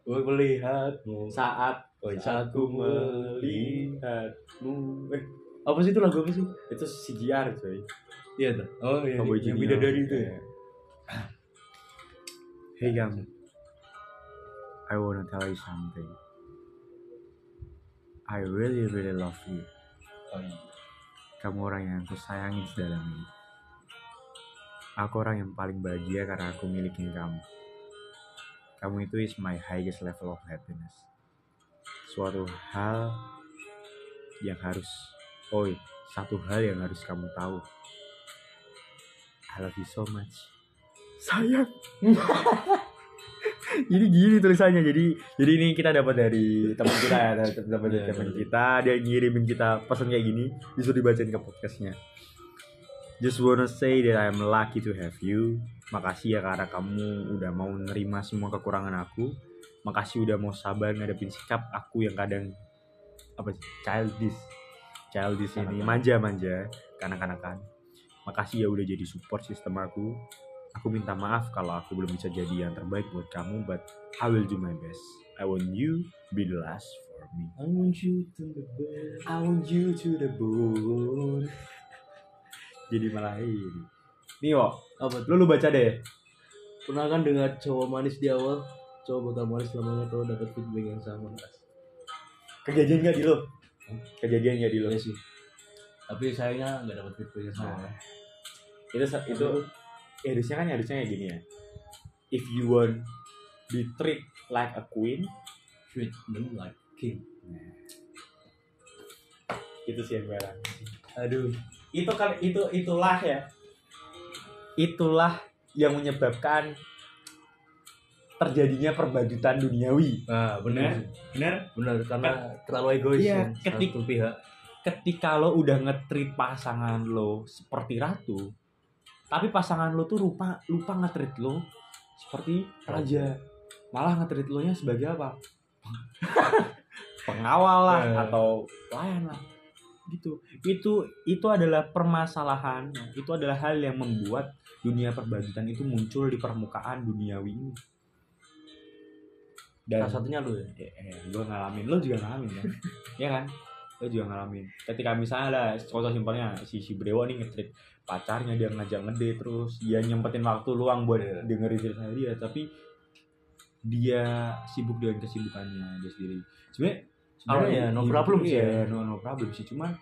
gue 0.08 0.20
melihatmu. 0.24 1.28
Saat 1.28 1.84
Oh, 1.98 2.14
saat 2.14 2.54
ku 2.54 2.70
melihatmu. 2.72 4.76
Eh 5.12 5.24
apa 5.68 5.84
sih 5.84 5.92
itu 5.92 6.00
lagu 6.00 6.24
apa 6.24 6.32
sih? 6.32 6.48
Itu 6.72 6.88
CGR 6.88 7.52
coy 7.60 7.84
iya 8.38 8.50
tuh 8.54 8.68
oh 8.82 9.02
iya 9.04 9.18
Cowboy 9.18 9.38
yang 9.42 9.58
Junior. 9.58 9.62
bidadari 9.66 10.00
itu 10.06 10.16
ya 10.16 10.34
Iya. 10.34 10.42
Hey 12.78 12.94
kamu, 12.94 13.26
I 14.86 14.96
wanna 15.02 15.26
tell 15.26 15.42
you 15.50 15.58
something. 15.58 16.06
I 18.30 18.46
really 18.46 18.86
really 18.86 19.18
love 19.18 19.34
you. 19.50 19.66
oh, 20.30 20.38
iya. 20.38 20.54
Kamu 21.42 21.58
orang 21.58 21.82
yang 21.90 21.98
aku 22.06 22.14
sayangi 22.14 22.62
di 22.70 22.74
dalam 22.78 23.02
ini. 23.02 23.26
Aku 25.02 25.26
orang 25.26 25.42
yang 25.42 25.52
paling 25.58 25.82
bahagia 25.82 26.30
karena 26.30 26.54
aku 26.54 26.70
miliki 26.70 27.10
kamu. 27.10 27.42
Kamu 28.78 29.10
itu 29.10 29.26
is 29.26 29.34
my 29.42 29.58
highest 29.58 30.06
level 30.06 30.38
of 30.38 30.42
happiness. 30.46 30.94
Suatu 32.14 32.46
hal 32.74 33.10
yang 34.46 34.62
harus, 34.62 34.86
oh 35.50 35.66
iya, 35.66 35.82
satu 36.14 36.38
hal 36.46 36.62
yang 36.62 36.78
harus 36.78 37.02
kamu 37.02 37.26
tahu. 37.34 37.58
I 39.58 39.66
love 39.66 39.74
you 39.74 39.88
so 39.90 40.06
much. 40.14 40.38
Sayang. 41.18 41.66
jadi 43.92 44.06
gini 44.06 44.38
tulisannya. 44.38 44.86
Jadi 44.86 45.18
jadi 45.42 45.52
ini 45.58 45.68
kita 45.74 45.90
dapat 45.90 46.14
dari 46.14 46.78
teman 46.78 46.96
kita 47.02 47.18
ya, 47.18 47.32
dapat 47.66 47.88
dari 47.90 48.02
Iya, 48.06 48.10
teman 48.14 48.28
iya. 48.30 48.36
kita. 48.46 48.66
Dia 48.86 48.94
ngirimin 49.02 49.46
kita 49.50 49.70
pesan 49.90 50.14
kayak 50.14 50.26
gini, 50.30 50.46
disuruh 50.78 50.98
dibacain 51.02 51.34
ke 51.34 51.40
podcastnya. 51.42 51.94
Just 53.18 53.42
wanna 53.42 53.66
say 53.66 54.06
that 54.06 54.14
I'm 54.14 54.38
lucky 54.38 54.78
to 54.86 54.94
have 54.94 55.18
you. 55.26 55.58
Makasih 55.90 56.38
ya 56.38 56.40
karena 56.46 56.70
kamu 56.70 57.34
udah 57.42 57.50
mau 57.50 57.74
nerima 57.74 58.22
semua 58.22 58.54
kekurangan 58.54 58.94
aku. 58.94 59.34
Makasih 59.82 60.22
udah 60.22 60.38
mau 60.38 60.54
sabar 60.54 60.94
ngadepin 60.94 61.34
sikap 61.34 61.66
aku 61.74 62.06
yang 62.06 62.14
kadang 62.14 62.54
apa 63.38 63.54
sih 63.54 63.66
childish 63.86 64.40
childish 65.14 65.54
ini 65.58 65.82
manja-manja 65.86 66.70
kanak-kanakan 66.98 67.62
makasih 68.28 68.64
ya 68.64 68.68
udah 68.68 68.84
jadi 68.84 69.08
support 69.08 69.48
sistem 69.48 69.80
aku. 69.80 70.12
Aku 70.76 70.92
minta 70.92 71.16
maaf 71.16 71.50
kalau 71.56 71.80
aku 71.80 71.96
belum 71.98 72.12
bisa 72.14 72.28
jadi 72.28 72.68
yang 72.68 72.76
terbaik 72.76 73.08
buat 73.16 73.32
kamu 73.32 73.64
but 73.64 73.82
I 74.20 74.28
will 74.28 74.46
do 74.46 74.60
my 74.60 74.76
best. 74.78 75.02
I 75.40 75.48
want 75.48 75.72
you 75.74 76.06
be 76.36 76.44
the 76.46 76.60
last 76.60 76.86
for 77.16 77.26
me. 77.34 77.50
I 77.58 77.66
want 77.66 77.98
you 78.04 78.28
to 78.38 78.44
the 78.54 78.66
best 78.78 79.26
I 79.26 79.42
want 79.42 79.66
you 79.72 79.96
to 79.96 80.10
the 80.20 80.30
bone. 80.38 81.48
Jadi 82.94 83.08
malah 83.10 83.42
ini. 83.42 83.82
Nih 84.44 84.54
wo 84.54 84.76
apa 85.02 85.24
tuh? 85.24 85.34
Lu 85.34 85.42
lu 85.42 85.46
baca 85.50 85.72
deh. 85.72 85.98
Pernah 86.86 87.10
kan 87.10 87.26
dengar 87.26 87.58
cowok 87.58 87.88
manis 87.90 88.22
di 88.22 88.30
awal? 88.30 88.62
Cowok 89.04 89.34
bakal 89.34 89.46
manis 89.50 89.70
selamanya 89.74 90.06
kalau 90.14 90.24
dapat 90.30 90.50
feedback 90.54 90.86
yang 90.94 91.02
sama 91.02 91.32
Mas. 91.32 91.54
kejadian 92.68 93.00
gak 93.00 93.16
di 93.16 93.24
lo 93.24 93.48
kejadian 94.20 94.60
gak 94.60 94.72
di 94.76 94.80
lo 94.84 94.92
Iya 94.92 95.00
sih. 95.00 95.16
Tapi 96.08 96.36
sayangnya 96.36 96.84
nggak 96.88 96.98
dapat 97.00 97.14
feedback 97.20 97.44
yang 97.52 97.56
sama. 97.56 97.76
Nah. 97.84 98.17
Itu 98.94 99.04
itu 99.28 99.50
ya 100.24 100.30
harusnya 100.34 100.56
kan 100.58 100.68
harusnya 100.70 100.96
kayak 101.04 101.10
gini 101.10 101.26
ya. 101.30 101.38
If 102.30 102.44
you 102.52 102.68
want 102.68 103.04
be 103.68 103.84
treat 104.00 104.24
like 104.48 104.76
a 104.76 104.84
queen 104.88 105.28
treat 105.92 106.12
them 106.32 106.56
like 106.56 106.76
king. 106.96 107.24
Itu 109.88 110.02
sih 110.04 110.20
yang 110.20 110.28
gue 110.28 110.40
aduh. 111.18 111.48
Itu 111.92 112.12
kan 112.14 112.36
itu 112.40 112.62
itulah 112.72 113.18
ya. 113.24 113.40
Itulah 114.78 115.40
yang 115.74 115.96
menyebabkan 115.96 116.76
terjadinya 118.38 118.94
perbadutan 118.94 119.58
duniawi. 119.58 120.28
Nah 120.30 120.62
benar 120.62 121.02
benar 121.34 121.54
benar 121.74 121.96
karena 122.06 122.32
terlalu 122.70 122.88
egois 123.02 123.20
Iya, 123.24 123.34
yang 123.34 123.50
ketik- 123.66 123.98
pihak. 124.06 124.36
ketika 124.86 125.36
lo 125.36 125.58
udah 125.58 125.84
ngetrit 125.84 126.38
pasangan 126.38 127.04
lo 127.04 127.44
seperti 127.44 127.98
ratu 128.00 128.54
tapi 129.28 129.52
pasangan 129.52 129.92
lo 129.92 130.08
tuh 130.08 130.24
lupa 130.24 130.56
lupa 130.72 130.96
ngetrit 130.96 131.36
lo 131.38 131.60
seperti 132.18 132.64
raja. 132.88 133.36
Malah 133.92 134.24
ngetrit 134.24 134.48
lo 134.48 134.64
nya 134.64 134.72
sebagai 134.72 135.08
apa? 135.12 135.36
Pengawal 137.28 137.80
lah 137.84 138.02
Eh. 138.08 138.16
atau 138.28 138.64
pelayan 138.88 139.28
lah. 139.28 139.40
Gitu. 140.08 140.40
Itu 140.64 141.04
itu 141.28 141.48
adalah 141.52 141.92
permasalahan. 141.92 142.88
Itu 143.12 143.36
adalah 143.36 143.60
hal 143.60 143.76
yang 143.84 144.00
membuat 144.00 144.56
dunia 144.80 145.12
perbadutan 145.12 145.68
itu 145.68 145.84
muncul 145.84 146.32
di 146.32 146.40
permukaan 146.40 147.04
duniawi 147.04 147.52
ini. 147.52 147.72
Dan 149.88 150.04
salah 150.04 150.20
satunya 150.20 150.40
lu 150.40 150.56
ya? 150.56 150.68
Ya, 150.80 150.88
ya 151.12 151.16
gue 151.28 151.44
ngalamin. 151.44 151.86
Lo 151.88 152.00
juga 152.00 152.16
ngalamin 152.24 152.52
kan? 152.56 152.66
Ya 153.24 153.28
kan 153.34 153.46
lo 153.98 154.06
juga 154.06 154.26
ngalamin 154.30 154.66
ketika 154.86 155.12
misalnya 155.14 155.48
ada 155.50 155.64
contoh 155.82 156.10
simpelnya 156.10 156.54
si 156.62 156.78
si 156.78 156.94
Brewo 156.94 157.26
nih 157.26 157.42
ngetrit 157.42 157.74
pacarnya 158.06 158.54
dia 158.54 158.70
ngajak 158.70 159.02
ngede 159.04 159.30
terus 159.36 159.82
dia 159.82 160.00
nyempetin 160.00 160.42
waktu 160.42 160.70
luang 160.72 161.04
buat 161.04 161.20
Iya. 161.20 161.42
dengerin 161.44 161.80
cerita 161.80 162.06
dia 162.12 162.32
tapi 162.36 162.70
dia 163.82 164.24
sibuk 164.68 164.98
dengan 164.98 165.18
kesibukannya 165.18 166.02
dia 166.02 166.12
sendiri 166.12 166.36
sebenarnya 166.72 166.98
Apa 167.48 167.66
ya, 167.68 167.86
no 167.90 168.04
problem 168.04 168.44
sih 168.44 168.54
ya 168.54 168.66
ya. 168.66 168.82
no 168.86 169.02
no 169.02 169.16
problem 169.18 169.50
sih 169.50 169.64
cuman 169.64 169.96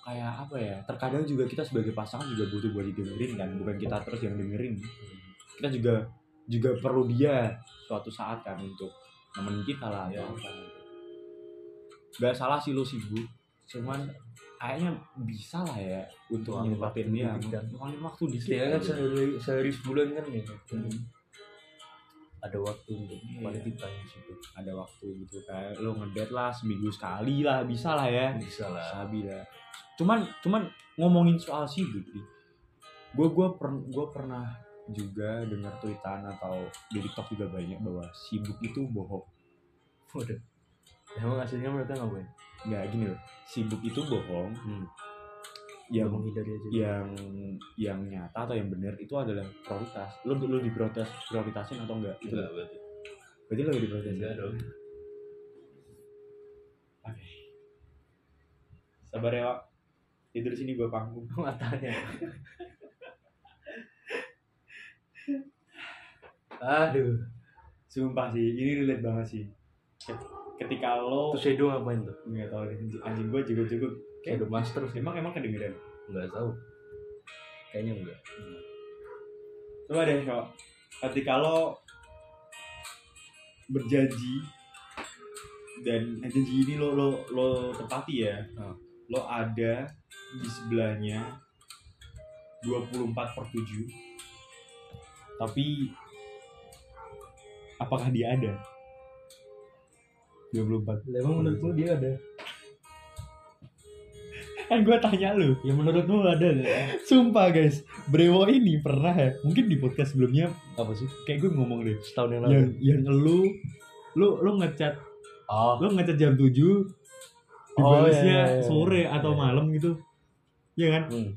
kayak 0.00 0.32
apa 0.40 0.56
ya 0.56 0.76
terkadang 0.82 1.22
juga 1.22 1.44
kita 1.44 1.60
sebagai 1.60 1.92
pasangan 1.92 2.24
juga 2.26 2.48
butuh 2.48 2.72
buat 2.72 2.88
didengerin 2.88 3.36
kan 3.36 3.48
bukan 3.54 3.76
kita 3.76 3.96
terus 4.00 4.20
yang 4.24 4.34
dengerin 4.34 4.80
kita 5.56 5.68
juga 5.70 5.94
juga 6.48 6.70
perlu 6.80 7.04
dia 7.06 7.52
suatu 7.84 8.08
saat 8.08 8.40
kan 8.40 8.56
untuk 8.58 8.88
nemenin 9.36 9.62
kita 9.62 9.86
lah 9.86 10.08
Iya. 10.08 10.24
atau 10.24 10.34
apa 10.34 10.79
nggak 12.18 12.34
salah 12.34 12.58
sih 12.58 12.72
lu 12.72 12.82
sibuk. 12.82 13.22
Cuman 13.70 14.02
kayaknya 14.58 14.90
bisa 15.24 15.62
lah 15.62 15.78
ya 15.78 16.02
untuk 16.28 16.60
waktu 16.60 17.08
dia 17.08 17.32
kan. 17.38 17.64
luangin 17.72 18.00
waktu 18.02 18.22
di 18.28 18.38
ya 18.44 18.64
kan 18.76 18.80
sehari 18.82 19.40
sehari 19.40 19.70
sebulan 19.72 20.08
kan 20.12 20.24
ya 20.28 20.42
Hmm. 20.44 21.00
ada 22.40 22.56
waktu 22.56 22.90
untuk 22.96 23.20
Iya. 23.20 23.40
quality 23.44 23.72
time 23.76 24.00
situ 24.08 24.32
ada 24.56 24.72
waktu 24.72 25.06
gitu 25.24 25.44
kayak 25.44 25.76
lu 25.76 25.92
ngedate 25.92 26.32
lah 26.32 26.48
seminggu 26.48 26.88
sekali 26.88 27.44
lah 27.44 27.64
bisa 27.64 27.92
lah 27.92 28.08
ya. 28.08 28.32
Bisa 28.36 28.68
lah. 28.72 28.80
Sabi 28.80 29.28
lah. 29.28 29.44
Cuman 30.00 30.24
cuman 30.40 30.64
ngomongin 30.96 31.36
soal 31.36 31.68
sibuk 31.68 32.00
nih. 32.00 32.24
Gue 33.12 33.28
gue 33.28 33.48
per, 33.60 33.68
gua 33.92 34.06
pernah 34.08 34.44
juga 34.88 35.44
dengar 35.44 35.76
tweetan 35.84 36.24
atau 36.26 36.64
di 36.88 37.04
TikTok 37.04 37.36
juga 37.36 37.46
banyak 37.52 37.76
bahwa 37.84 38.08
sibuk 38.12 38.56
itu 38.64 38.88
bohong. 38.88 39.24
Udah 40.16 40.40
emang 41.18 41.42
hasilnya 41.42 41.70
mereka 41.72 41.98
ngapain? 41.98 42.28
Nggak 42.68 42.82
gini 42.94 43.04
loh. 43.10 43.20
Sibuk 43.48 43.80
itu 43.82 44.00
bohong. 44.06 44.54
Hmm. 44.54 44.86
yang 45.90 46.06
menghindari 46.06 46.54
aja. 46.54 46.70
yang 46.70 47.06
yang 47.74 47.98
nyata 48.06 48.46
atau 48.46 48.54
yang 48.54 48.70
benar 48.70 48.94
itu 49.02 49.10
adalah 49.18 49.42
prioritas. 49.66 50.22
Lu 50.22 50.38
lu 50.38 50.62
diprioritas 50.62 51.10
prioritasin 51.26 51.82
atau 51.82 51.98
enggak 51.98 52.14
itu 52.22 52.30
enggak 52.30 52.54
berarti. 52.54 52.78
Berarti 53.50 53.62
lu 53.66 53.74
diprioritasin? 53.74 54.22
Enggak 54.22 54.38
dong. 54.38 54.54
Oke. 57.10 57.26
Sabar 59.10 59.34
ya 59.34 59.50
Wak. 59.50 59.66
tidur 60.30 60.54
sini 60.54 60.78
gua 60.78 60.94
panggung. 60.94 61.26
Matanya 61.34 61.90
aduh. 66.86 67.18
Sumpah 67.90 68.30
sih 68.30 68.54
ini 68.54 68.86
relate 68.86 69.02
banget 69.02 69.26
sih 69.26 69.42
ketika 70.60 71.00
lo 71.00 71.32
terus 71.32 71.56
Shadow 71.56 71.72
ngapain 71.72 72.04
tuh? 72.04 72.16
Nggak 72.28 72.48
tahu 72.52 72.62
deh 72.68 72.76
anjing 73.08 73.28
gua 73.32 73.40
juga 73.42 73.62
cukup 73.64 73.92
Shadow 74.22 74.48
Master 74.52 74.82
sih. 74.92 75.00
Emang 75.00 75.16
emang 75.16 75.32
kedengeran 75.32 75.72
nggak 76.12 76.28
tahu. 76.28 76.52
Kayaknya 77.72 77.92
enggak 78.04 78.20
coba 79.90 80.06
deh 80.06 80.22
kok 80.22 80.46
ketika 81.10 81.42
lo 81.42 81.74
berjanji 83.66 84.38
dan 85.82 86.22
janji 86.22 86.54
ini 86.62 86.78
lo 86.78 86.94
lo 86.94 87.08
lo 87.34 87.74
tepati 87.74 88.22
ya. 88.22 88.38
Hmm. 88.54 88.78
lo 89.10 89.26
ada 89.26 89.90
di 90.38 90.46
sebelahnya 90.46 91.42
24 92.62 93.10
per 93.10 93.44
7 93.50 93.58
tapi 95.42 95.90
apakah 97.82 98.06
dia 98.14 98.38
ada 98.38 98.54
24 100.52 101.06
emang 101.18 101.34
menurutmu 101.42 101.70
dia 101.78 101.94
ada? 101.94 102.12
Kan 104.70 104.86
gue 104.86 104.96
tanya 105.02 105.34
lu. 105.34 105.58
Ya 105.66 105.74
menurutmu 105.74 106.22
ada 106.22 106.46
nggak? 106.46 107.02
Sumpah 107.02 107.50
guys. 107.50 107.82
Brewo 108.06 108.46
ini 108.46 108.78
pernah 108.78 109.10
ya 109.10 109.34
mungkin 109.42 109.66
di 109.66 109.74
podcast 109.74 110.14
sebelumnya 110.14 110.50
apa 110.78 110.94
sih? 110.94 111.10
kayak 111.26 111.42
gue 111.42 111.50
ngomong 111.58 111.82
deh. 111.82 111.98
Setahun 112.06 112.38
yang 112.38 112.42
yang 112.46 112.54
lalu. 112.54 112.70
yang 112.78 113.00
lu 113.10 113.38
lu 114.14 114.28
lu 114.42 114.50
ngechat 114.62 114.94
oh. 115.50 115.78
lu 115.82 115.94
ngechat 115.94 116.18
jam 116.18 116.34
7 116.38 116.46
dibalasnya 116.50 116.86
Oh, 117.78 118.06
iya, 118.06 118.22
iya, 118.22 118.42
iya. 118.58 118.62
sore 118.62 119.02
atau 119.06 119.32
Iya. 119.34 119.38
malam 119.42 119.64
gitu. 119.74 119.90
Iya 120.78 120.88
kan? 120.94 121.02
Hmm. 121.10 121.30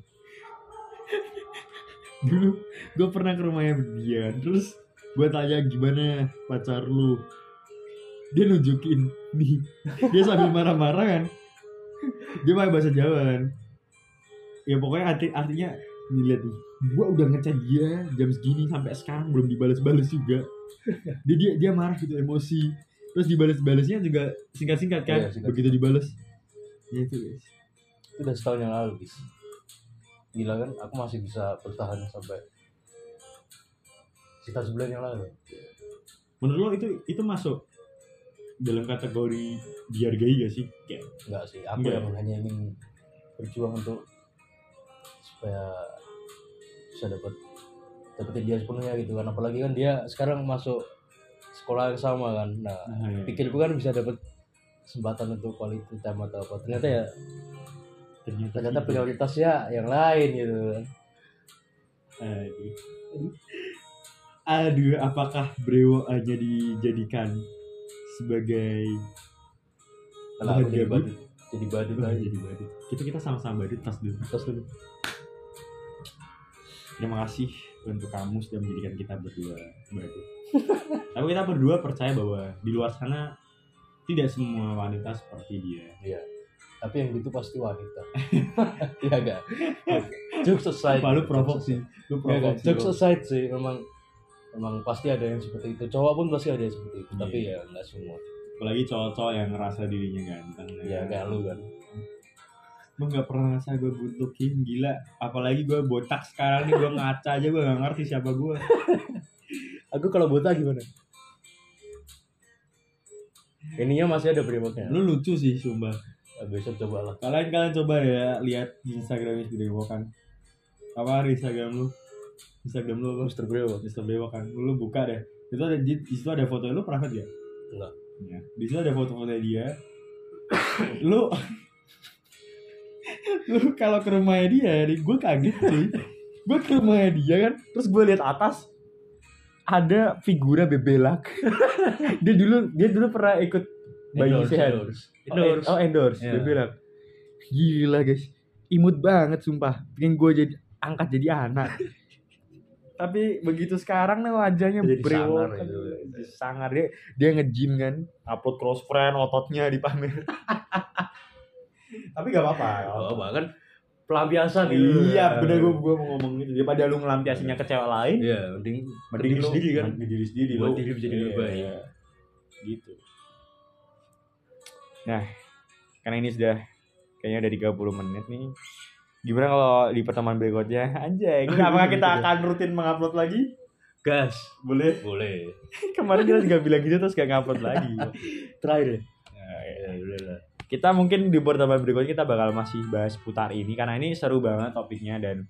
dulu 2.30 2.50
gue 2.94 3.08
pernah 3.10 3.34
ke 3.34 3.42
rumahnya 3.42 3.74
dia. 3.98 4.26
Terus 4.38 4.78
gue 5.18 5.28
tanya 5.30 5.58
gimana 5.66 6.30
pacar 6.46 6.86
lu 6.86 7.18
dia 8.34 8.44
nunjukin 8.50 9.00
nih. 9.38 9.62
Dia 10.10 10.22
sambil 10.26 10.50
marah-marah 10.50 11.06
kan. 11.06 11.24
Dia 12.44 12.54
pakai 12.58 12.72
bahasa 12.74 12.90
Jawa 12.90 13.20
kan. 13.22 13.42
Ya 14.66 14.76
pokoknya 14.80 15.06
arti 15.14 15.28
artinya 15.32 15.70
nih 16.14 16.24
lihat 16.34 16.42
nih. 16.42 16.58
Gue 16.94 17.06
udah 17.16 17.26
ngechat 17.32 17.58
dia 17.70 17.88
jam 18.18 18.30
segini 18.34 18.68
sampai 18.68 18.92
sekarang 18.98 19.32
belum 19.32 19.48
dibalas-balas 19.48 20.10
juga. 20.12 20.44
Dia 21.24 21.36
dia 21.38 21.52
dia 21.62 21.72
marah 21.72 21.96
gitu 21.96 22.18
emosi. 22.18 22.74
Terus 23.14 23.28
dibalas-balasnya 23.30 24.02
juga 24.02 24.34
singkat-singkat 24.58 25.06
kan? 25.06 25.20
Iya, 25.22 25.30
singkat. 25.30 25.50
begitu 25.54 25.70
dibalas. 25.70 26.06
Ya 26.90 27.00
itu 27.06 27.16
guys. 27.22 27.46
Itu 28.14 28.20
udah 28.26 28.36
setahun 28.36 28.60
yang 28.62 28.74
lalu 28.74 28.92
bis 29.06 29.14
gila 30.34 30.54
kan? 30.58 30.70
Aku 30.90 30.94
masih 30.98 31.22
bisa 31.22 31.54
bertahan 31.62 32.02
sampai 32.10 32.42
sekitar 34.42 34.66
sebulan 34.66 34.90
yang 34.90 35.04
lalu. 35.06 35.30
Menurut 36.42 36.60
lo 36.60 36.70
itu 36.74 36.88
itu 37.06 37.22
masuk 37.22 37.64
dalam 38.64 38.88
kategori 38.88 39.46
dihargai 39.92 40.34
gak 40.42 40.52
sih? 40.52 40.66
Kayak 40.88 41.04
enggak 41.28 41.44
sih. 41.52 41.62
Aku 41.68 41.80
Enggak. 41.84 41.94
yang 42.00 42.08
hanya 42.16 42.36
ingin 42.42 42.58
berjuang 43.36 43.74
untuk 43.76 44.00
supaya 45.20 45.64
bisa 46.94 47.06
dapat 47.12 47.34
dapetin 48.16 48.44
dia 48.48 48.58
sepenuhnya 48.58 48.94
gitu 48.96 49.14
kan. 49.20 49.28
Apalagi 49.28 49.60
kan 49.60 49.74
dia 49.76 50.08
sekarang 50.08 50.48
masuk 50.48 50.80
sekolah 51.54 51.92
yang 51.92 52.00
sama 52.00 52.28
kan. 52.40 52.50
Nah 52.64 52.80
Nah, 52.88 53.10
ya. 53.12 53.22
pikirku 53.28 53.60
kan 53.60 53.76
bisa 53.76 53.92
dapat 53.92 54.16
kesempatan 54.88 55.36
untuk 55.36 55.56
quality 55.60 56.00
time 56.00 56.24
atau 56.24 56.40
apa. 56.40 56.56
Ternyata 56.64 56.88
ya 56.88 57.04
ternyata, 58.24 58.54
ternyata 58.56 58.80
gitu. 58.80 58.88
prioritasnya 58.88 59.52
yang 59.70 59.88
lain 59.92 60.30
gitu 60.32 60.56
kan. 60.72 60.84
Aduh. 62.24 62.72
Aduh 64.44 64.96
apakah 65.00 65.56
Brewo 65.64 66.04
hanya 66.08 66.36
dijadikan 66.36 67.32
sebagai 68.20 68.86
Bahan 70.42 70.68
jadi 70.70 70.88
badut. 70.90 71.16
Jadi 71.54 71.66
badut 71.70 71.98
aja 72.02 72.20
jadi 72.20 72.40
badut. 72.42 72.70
Kita 72.90 73.02
kita 73.06 73.20
sama-sama 73.22 73.66
badut 73.66 73.80
tas 73.86 73.98
dulu. 74.02 74.18
Terus 74.26 74.44
dulu. 74.50 74.62
Terima 76.98 77.26
kasih 77.26 77.50
untuk 77.84 78.10
kamu 78.10 78.38
sudah 78.42 78.60
menjadikan 78.62 78.94
kita 78.98 79.14
berdua 79.22 79.58
badut. 79.94 80.26
Tapi 81.14 81.26
kita 81.30 81.44
berdua 81.46 81.76
percaya 81.82 82.12
bahwa 82.14 82.54
di 82.62 82.72
luar 82.74 82.92
sana 82.94 83.38
tidak 84.10 84.28
semua 84.30 84.76
wanita 84.78 85.14
seperti 85.16 85.62
dia. 85.62 85.88
Iya. 86.04 86.22
Tapi 86.84 86.96
yang 87.00 87.10
gitu 87.16 87.32
pasti 87.32 87.58
wanita. 87.62 88.02
Iya 89.04 89.16
enggak? 89.20 89.42
Jokes 90.44 90.68
aside. 90.68 91.00
Lu 91.00 91.24
provok 91.24 91.64
sih. 91.64 91.80
Lu 92.12 92.20
provok 92.20 92.60
Jokes 92.60 92.88
aside 92.92 93.24
sih 93.24 93.48
memang 93.48 93.80
memang 94.54 94.82
pasti 94.82 95.08
ada 95.08 95.26
yang 95.26 95.38
seperti 95.38 95.74
itu. 95.74 95.84
Cowok 95.88 96.14
pun 96.16 96.28
pasti 96.30 96.50
ada 96.50 96.62
yang 96.62 96.72
seperti 96.72 96.98
itu. 97.00 97.12
Tapi 97.16 97.38
Iya. 97.40 97.52
ya 97.52 97.66
enggak 97.66 97.86
semua. 97.86 98.18
apalagi 98.54 98.86
cowok-cowok 98.86 99.34
yang 99.34 99.50
ngerasa 99.50 99.82
dirinya 99.86 100.24
ganteng 100.24 100.68
Ya 100.84 101.04
kayak 101.04 101.26
lu 101.28 101.42
kan. 101.42 101.58
gue 102.94 103.08
gak 103.10 103.26
pernah 103.26 103.46
ngerasa 103.52 103.76
gue 103.76 103.92
buntukin 103.92 104.54
gila 104.62 104.94
apalagi 105.18 105.66
gue 105.66 105.82
botak 105.84 106.22
sekarang 106.24 106.70
nih 106.70 106.78
gue 106.78 106.92
ngaca 106.94 107.30
aja 107.34 107.48
gue 107.50 107.60
gak 107.60 107.80
ngerti 107.82 108.04
siapa 108.06 108.30
gue 108.30 108.54
Aku 109.98 110.08
kalau 110.08 110.30
botak 110.30 110.54
gimana? 110.56 110.80
Ininya 113.76 114.06
masih 114.08 114.32
ada 114.32 114.42
brewoknya. 114.42 114.86
lu 114.88 115.02
lucu 115.04 115.34
sih 115.34 115.58
sumpah 115.58 115.92
Nah, 116.34 116.50
besok 116.50 116.76
coba 116.78 116.98
lah. 117.02 117.16
kalian 117.18 117.48
kalian 117.50 117.74
coba 117.74 117.96
ya 118.00 118.38
lihat 118.40 118.70
di 118.82 118.94
Instagram 118.96 119.40
Mister 119.40 119.56
Dewa 119.56 119.84
kan 119.84 120.02
apa 120.94 121.24
Instagram 121.26 121.72
lu 121.74 121.88
Instagram 122.64 122.96
lu 122.98 123.08
apa 123.14 123.22
Mister 123.28 123.44
Brewok. 123.46 123.80
Mister 123.82 124.02
Dewa 124.02 124.28
kan. 124.28 124.48
Lu, 124.48 124.76
buka 124.76 125.04
deh. 125.04 125.20
Itu 125.50 125.62
ada 125.62 125.76
di, 125.76 126.00
di 126.00 126.14
situ 126.14 126.28
ada 126.28 126.44
foto 126.44 126.66
lu 126.66 126.82
private 126.82 127.14
ya 127.14 127.26
Enggak. 127.70 127.92
ya 128.26 128.40
di 128.58 128.64
situ 128.66 128.78
ada 128.80 128.90
foto-foto 128.90 129.30
dia. 129.36 129.70
Lu 131.06 131.30
lu 133.50 133.58
kalau 133.76 134.00
ke 134.00 134.10
rumahnya 134.10 134.46
dia 134.50 134.74
nih 134.88 134.98
gue 134.98 135.16
kaget 135.18 135.54
cuy 135.60 135.84
gue 136.44 136.58
ke 136.60 136.70
rumahnya 136.74 137.10
dia 137.14 137.36
kan 137.40 137.54
terus 137.72 137.86
gue 137.86 138.02
lihat 138.04 138.20
atas 138.20 138.68
ada 139.64 140.18
figura 140.20 140.66
bebelak. 140.66 141.30
Dia 142.24 142.34
dulu 142.36 142.56
dia 142.74 142.88
dulu 142.90 143.06
pernah 143.10 143.40
ikut 143.40 143.64
bayi 144.12 144.36
Endorse, 144.36 144.52
sehat. 144.52 144.68
endorse. 144.76 145.02
Oh, 145.32 145.40
en- 145.40 145.64
oh 145.64 145.78
endorse, 145.80 146.20
Iya. 146.20 146.30
dia 146.30 146.42
bilang 146.44 146.70
gila 147.48 148.00
guys, 148.04 148.24
imut 148.68 148.96
banget 149.00 149.40
sumpah, 149.40 149.80
bikin 149.96 150.14
gue 150.14 150.30
jadi 150.36 150.54
angkat 150.80 151.08
jadi 151.12 151.28
anak. 151.48 151.80
Tapi 153.04 153.44
begitu 153.44 153.76
sekarang 153.76 154.24
nih 154.24 154.32
wajahnya 154.32 154.80
Jadi 154.80 155.04
brewok, 155.04 155.50
sangar 155.52 155.68
jadi 156.08 156.24
sangar 156.40 156.70
dia 156.72 156.86
dia 157.20 157.30
nge-gym 157.36 157.72
kan, 157.76 157.96
upload 158.24 158.56
cross 158.56 158.80
friend 158.88 159.20
ototnya 159.20 159.68
dipamer. 159.68 160.24
Tapi 162.16 162.28
gak 162.32 162.44
apa-apa. 162.48 162.70
Oh, 162.96 163.20
bahkan 163.20 163.52
pelampiasan 164.08 164.72
gitu. 164.72 165.12
Iya, 165.12 165.44
bener 165.44 165.60
gue 165.60 165.74
gue 165.74 165.94
mau 166.00 166.08
ngomong 166.16 166.32
gitu. 166.40 166.52
Daripada 166.56 166.88
lu 166.88 166.96
ngelampiasinya 167.00 167.56
ke 167.56 167.66
cewek 167.68 167.90
lain, 167.90 168.18
Iya, 168.24 168.42
mending 168.56 168.78
mending 169.12 169.32
diri 169.36 169.44
sendiri 169.44 169.70
kan. 169.76 169.86
mending 169.92 170.10
diri 170.10 170.26
sendiri 170.26 170.54
lu. 170.56 170.72
diri 170.72 170.92
jadi 170.96 171.16
lebih 171.20 171.28
Iya, 171.28 171.40
baik. 171.44 171.56
iya. 171.60 171.76
Gitu. 172.64 172.92
Nah, 175.04 175.24
karena 176.00 176.16
ini 176.18 176.30
sudah 176.32 176.56
kayaknya 177.20 177.40
udah 177.44 177.52
30 177.52 178.00
menit 178.00 178.26
nih. 178.32 178.44
Gimana 179.24 179.48
kalau 179.48 179.74
di 179.90 180.02
pertemuan 180.04 180.36
berikutnya? 180.36 181.00
Anjay, 181.00 181.48
apakah 181.48 181.88
kita 181.88 182.08
akan 182.20 182.38
rutin 182.44 182.76
mengupload 182.76 183.16
lagi? 183.16 183.42
gas. 184.04 184.36
Boleh? 184.62 185.00
Boleh. 185.00 185.48
Kemarin 185.98 186.28
kita 186.28 186.40
juga 186.44 186.58
bilang 186.60 186.84
gitu 186.84 187.00
terus 187.00 187.16
gak 187.16 187.32
ngupload 187.32 187.64
lagi. 187.64 187.96
Terakhir 188.62 188.88
ya? 188.88 189.00
Nah, 189.00 189.60
ya. 189.64 189.76
ya 189.80 189.90
udah 189.96 190.20
lah. 190.28 190.40
Kita 190.68 190.90
mungkin 190.92 191.32
di 191.32 191.40
pertemuan 191.40 191.80
berikutnya 191.80 192.12
kita 192.12 192.26
bakal 192.28 192.52
masih 192.52 192.84
bahas 192.92 193.16
putar 193.16 193.56
ini 193.56 193.78
karena 193.78 193.96
ini 193.96 194.12
seru 194.12 194.44
banget 194.44 194.76
topiknya 194.76 195.22
dan 195.24 195.48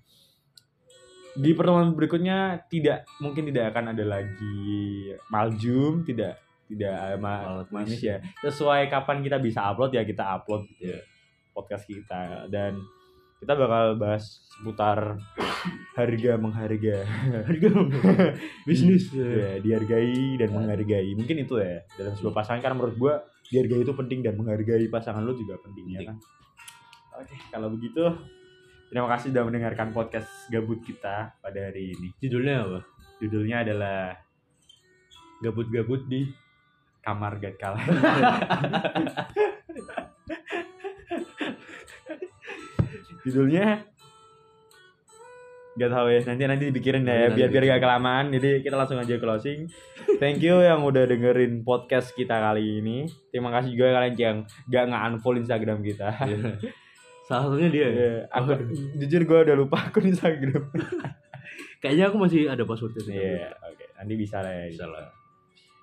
di 1.34 1.50
pertemuan 1.50 1.98
berikutnya 1.98 2.62
tidak 2.70 3.10
mungkin 3.18 3.50
tidak 3.50 3.74
akan 3.74 3.90
ada 3.90 4.04
lagi 4.06 5.10
maljum 5.34 6.06
tidak 6.06 6.38
tidak 6.70 6.94
ma- 7.18 7.66
manis 7.74 7.98
ya. 7.98 8.22
Sesuai 8.38 8.86
kapan 8.86 9.18
kita 9.24 9.42
bisa 9.42 9.66
upload 9.66 9.98
ya 9.98 10.06
kita 10.06 10.22
upload 10.30 10.70
gitu 10.70 10.94
Iya. 10.94 11.00
ya 11.00 11.00
podcast 11.50 11.84
kita. 11.90 12.46
Dan 12.46 12.78
kita 13.44 13.60
bakal 13.60 14.00
bahas 14.00 14.24
seputar 14.56 15.20
harga 15.92 16.32
mengharga. 16.40 17.04
Harga 17.44 17.68
bisnis. 18.64 19.12
Ya 19.12 19.60
dihargai 19.60 20.40
dan 20.40 20.48
Ya. 20.48 20.54
menghargai. 20.56 21.12
Mungkin 21.12 21.44
itu 21.44 21.60
ya 21.60 21.84
dalam 22.00 22.16
sebuah 22.16 22.32
pasangan. 22.32 22.64
Karena 22.64 22.80
menurut 22.80 22.96
gua 22.96 23.14
dihargai 23.52 23.84
itu 23.84 23.92
penting 23.92 24.24
dan 24.24 24.40
menghargai 24.40 24.88
pasangan 24.88 25.20
lu 25.20 25.36
juga 25.36 25.60
penting, 25.60 25.84
ya 25.92 26.00
kan? 26.08 26.16
Oke 27.20 27.36
kalau 27.52 27.68
begitu 27.68 28.00
terima 28.88 29.06
kasih 29.12 29.30
sudah 29.30 29.44
mendengarkan 29.44 29.92
podcast 29.92 30.48
gabut 30.48 30.80
kita 30.80 31.36
pada 31.38 31.58
hari 31.68 31.92
ini. 31.92 32.08
Judulnya 32.24 32.64
apa? 32.64 32.80
Judulnya 33.20 33.56
adalah 33.60 34.16
gabut-gabut 35.44 36.08
di 36.08 36.32
kamar 37.04 37.36
gak 37.36 37.60
kalah 37.60 37.84
judulnya 43.24 43.82
Gak 45.74 45.90
tahu 45.90 46.06
ya, 46.06 46.22
nanti 46.22 46.42
nanti 46.46 46.64
dipikirin 46.70 47.02
dah 47.02 47.16
ya, 47.18 47.28
biar 47.34 47.50
biar 47.50 47.66
gak 47.66 47.82
kelamaan. 47.82 48.30
Jadi 48.30 48.62
kita 48.62 48.78
langsung 48.78 48.94
aja 48.94 49.18
closing. 49.18 49.66
Thank 50.22 50.38
you 50.38 50.62
yang 50.62 50.86
udah 50.86 51.02
dengerin 51.02 51.66
podcast 51.66 52.14
kita 52.14 52.30
kali 52.38 52.78
ini. 52.78 53.10
Terima 53.34 53.50
kasih 53.50 53.74
juga 53.74 53.98
kalian 53.98 54.14
yang 54.14 54.36
gak 54.70 54.84
nge-unfollow 54.86 55.42
Instagram 55.42 55.82
kita. 55.82 56.14
Iya. 56.14 56.62
salah 57.24 57.48
satunya 57.48 57.68
dia 57.72 57.80
ya 57.82 57.90
Iya, 57.90 58.12
aku 58.36 58.48
jujur 59.00 59.22
gue 59.24 59.38
udah 59.50 59.56
lupa 59.56 59.76
akun 59.90 60.06
Instagram. 60.06 60.62
kayaknya 61.82 62.12
aku 62.12 62.16
masih 62.20 62.52
ada 62.52 62.62
passwordnya 62.68 63.00
sih 63.00 63.16
Iya, 63.16 63.48
oke. 63.64 63.84
Nanti 63.98 64.14
bisa 64.14 64.44
lah 64.44 64.52
ya. 64.52 64.66
bisa 64.70 64.86
lah 64.86 65.08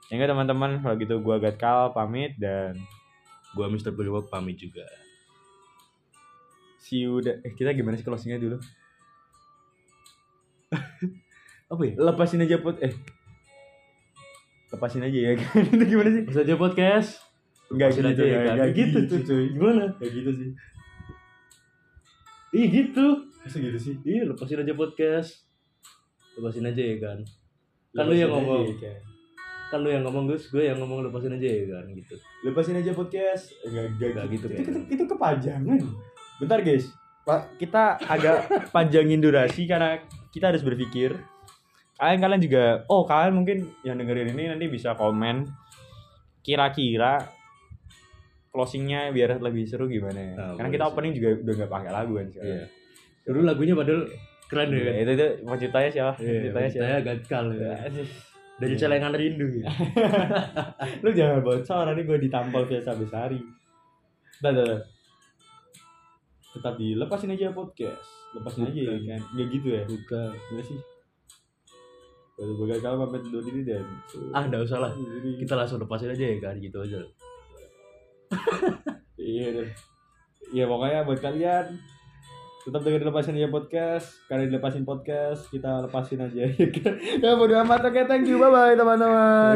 Ya 0.07 0.21
enggak 0.21 0.31
teman-teman, 0.31 0.71
kalau 0.85 0.95
gitu 1.01 1.15
gue 1.19 1.35
Gatkal 1.41 1.91
pamit 1.91 2.37
dan 2.39 2.77
gua 3.57 3.67
Mr. 3.67 3.91
Beliwak 3.91 4.31
pamit 4.31 4.55
juga 4.55 4.87
see 6.81 7.05
you. 7.05 7.21
da- 7.21 7.37
eh 7.45 7.53
kita 7.53 7.71
gimana 7.71 7.93
sih 7.93 8.03
closingnya 8.03 8.41
dulu? 8.41 8.57
apa 11.71 11.81
ya? 11.85 11.93
Lepasin 11.97 12.41
aja 12.43 12.57
pot 12.59 12.77
eh. 12.81 12.91
Lepasin 14.71 15.03
aja 15.03 15.19
ya 15.19 15.31
kan? 15.39 15.63
Itu 15.67 15.83
gimana 15.85 16.09
sih? 16.11 16.23
Bisa 16.25 16.41
aja 16.41 16.55
podcast. 16.55 17.21
Enggak 17.71 17.95
Lepasin 17.95 18.03
gitu 18.11 18.21
aja 18.21 18.25
ya, 18.27 18.39
kan. 18.41 18.53
enggak 18.55 18.69
gitu 18.75 18.97
gitu, 18.99 19.07
tuh 19.07 19.19
cuy. 19.27 19.45
gimana? 19.55 19.83
Kayak 19.95 20.11
gitu 20.17 20.31
sih. 20.35 20.49
Iya 22.51 22.65
gitu. 22.67 23.05
Masa 23.41 23.57
gitu 23.57 23.79
sih? 23.79 23.95
Iya 24.03 24.21
lepasin 24.27 24.59
aja 24.59 24.73
podcast. 24.75 25.29
Lepasin 26.35 26.65
aja 26.67 26.81
ya 26.83 26.97
kan? 26.99 27.17
Kan 27.91 28.03
lu 28.07 28.15
yang 28.15 28.31
Lepasin 28.31 28.47
ngomong. 28.47 28.63
aja, 28.67 28.75
kan. 28.81 28.97
kan 29.71 29.79
lu 29.79 29.89
yang 29.89 30.03
ngomong 30.03 30.23
Gus. 30.27 30.43
Gue 30.51 30.63
yang 30.67 30.77
ngomong 30.79 30.99
lepasin 31.07 31.31
aja 31.31 31.47
ya 31.47 31.63
kan? 31.69 31.85
Gitu. 31.91 32.15
Lepasin 32.43 32.75
aja 32.75 32.91
podcast. 32.91 33.55
Enggak 33.63 33.83
enggak 33.95 34.09
Enggak 34.11 34.25
gitu, 34.35 34.45
gitu, 34.51 34.55
itu, 34.59 34.71
itu, 34.71 34.93
itu 34.99 35.03
kepanjangan 35.07 35.79
bentar 36.41 36.59
guys 36.59 36.89
pak 37.21 37.53
kita 37.55 38.01
agak 38.01 38.49
panjangin 38.75 39.21
durasi 39.21 39.69
karena 39.69 40.01
kita 40.29 40.49
harus 40.49 40.65
berpikir 40.65 41.13
kalian 41.95 42.19
kalian 42.19 42.41
juga 42.41 42.63
oh 42.89 43.05
kalian 43.05 43.37
mungkin 43.37 43.57
yang 43.81 43.95
dengerin 43.95 44.33
ini 44.33 44.49
nanti 44.49 44.65
bisa 44.65 44.97
komen 44.97 45.45
kira-kira 46.41 47.29
closingnya 48.49 49.13
biar 49.13 49.39
lebih 49.39 49.63
seru 49.63 49.87
gimana 49.87 50.17
ya. 50.17 50.33
Nah, 50.35 50.51
karena 50.59 50.69
kita 50.73 50.83
sih. 50.83 50.91
opening 50.91 51.13
juga 51.15 51.29
udah 51.39 51.53
nggak 51.55 51.71
pakai 51.71 51.91
lagu 51.93 52.13
kan 52.17 52.27
sekarang. 52.27 52.49
iya 52.49 52.63
dulu 53.21 53.41
lagunya 53.45 53.73
padahal 53.77 54.01
keren 54.49 54.67
ya 54.67 54.81
kan 54.81 54.91
Iya, 54.91 54.99
itu 54.99 55.11
itu 55.13 55.27
penciptanya 55.45 55.89
siapa? 55.89 56.11
Iya, 56.17 56.27
penciptanya 56.33 56.69
siapa? 56.73 56.83
saya 56.83 56.97
gagal 57.05 57.45
ya. 57.53 57.73
Dari 58.59 58.73
Iya. 58.73 58.81
celengan 58.81 59.13
rindu 59.15 59.47
ya. 59.55 59.65
Lu 61.05 61.09
jangan 61.13 61.39
bocor 61.39 61.83
nanti 61.87 62.01
gue 62.03 62.17
ditampol 62.19 62.63
biasa 62.67 62.91
besari. 62.93 63.39
Dah, 64.37 64.51
dah, 64.51 64.65
dah. 64.67 64.79
Tetap 66.51 66.75
dilepasin 66.75 67.31
aja 67.31 67.51
podcast. 67.51 68.03
Lepasin 68.31 68.67
aja 68.67 68.79
ya 68.81 68.91
Bukan. 68.91 69.07
kan. 69.07 69.21
Enggak 69.31 69.47
gitu 69.49 69.67
ya. 69.69 69.83
Bukan. 69.85 70.31
Enggak 70.51 70.65
sih. 70.65 70.79
Kalau 72.31 72.53
gue 72.53 72.67
gagal 72.69 72.93
pamit 72.97 73.21
undur 73.23 73.41
diri 73.41 73.61
dan 73.61 73.85
Ah, 74.31 74.43
enggak 74.43 74.65
usah 74.65 74.79
lah. 74.79 74.91
Kita 75.37 75.53
langsung 75.53 75.77
lepasin 75.77 76.09
aja 76.09 76.23
ya 76.25 76.37
kan 76.37 76.55
gitu 76.57 76.77
aja. 76.79 76.99
Iya 79.17 79.47
deh. 79.53 79.69
Iya 80.49 80.65
pokoknya 80.65 81.05
buat 81.05 81.21
kalian 81.21 81.77
tetap 82.61 82.81
dengerin 82.81 83.07
lepasin 83.07 83.37
aja 83.37 83.49
podcast. 83.49 84.17
Kalian 84.25 84.49
lepasin 84.49 84.81
podcast, 84.81 85.45
kita 85.47 85.81
lepasin 85.81 86.19
aja 86.19 86.45
ya 86.57 86.67
kan. 86.69 86.93
Ya 87.21 87.33
bodo 87.33 87.53
amat. 87.59 87.85
Oke, 87.85 88.01
thank 88.05 88.25
you. 88.25 88.37
Bye 88.37 88.49
bye 88.49 88.73
teman-teman. 88.73 89.49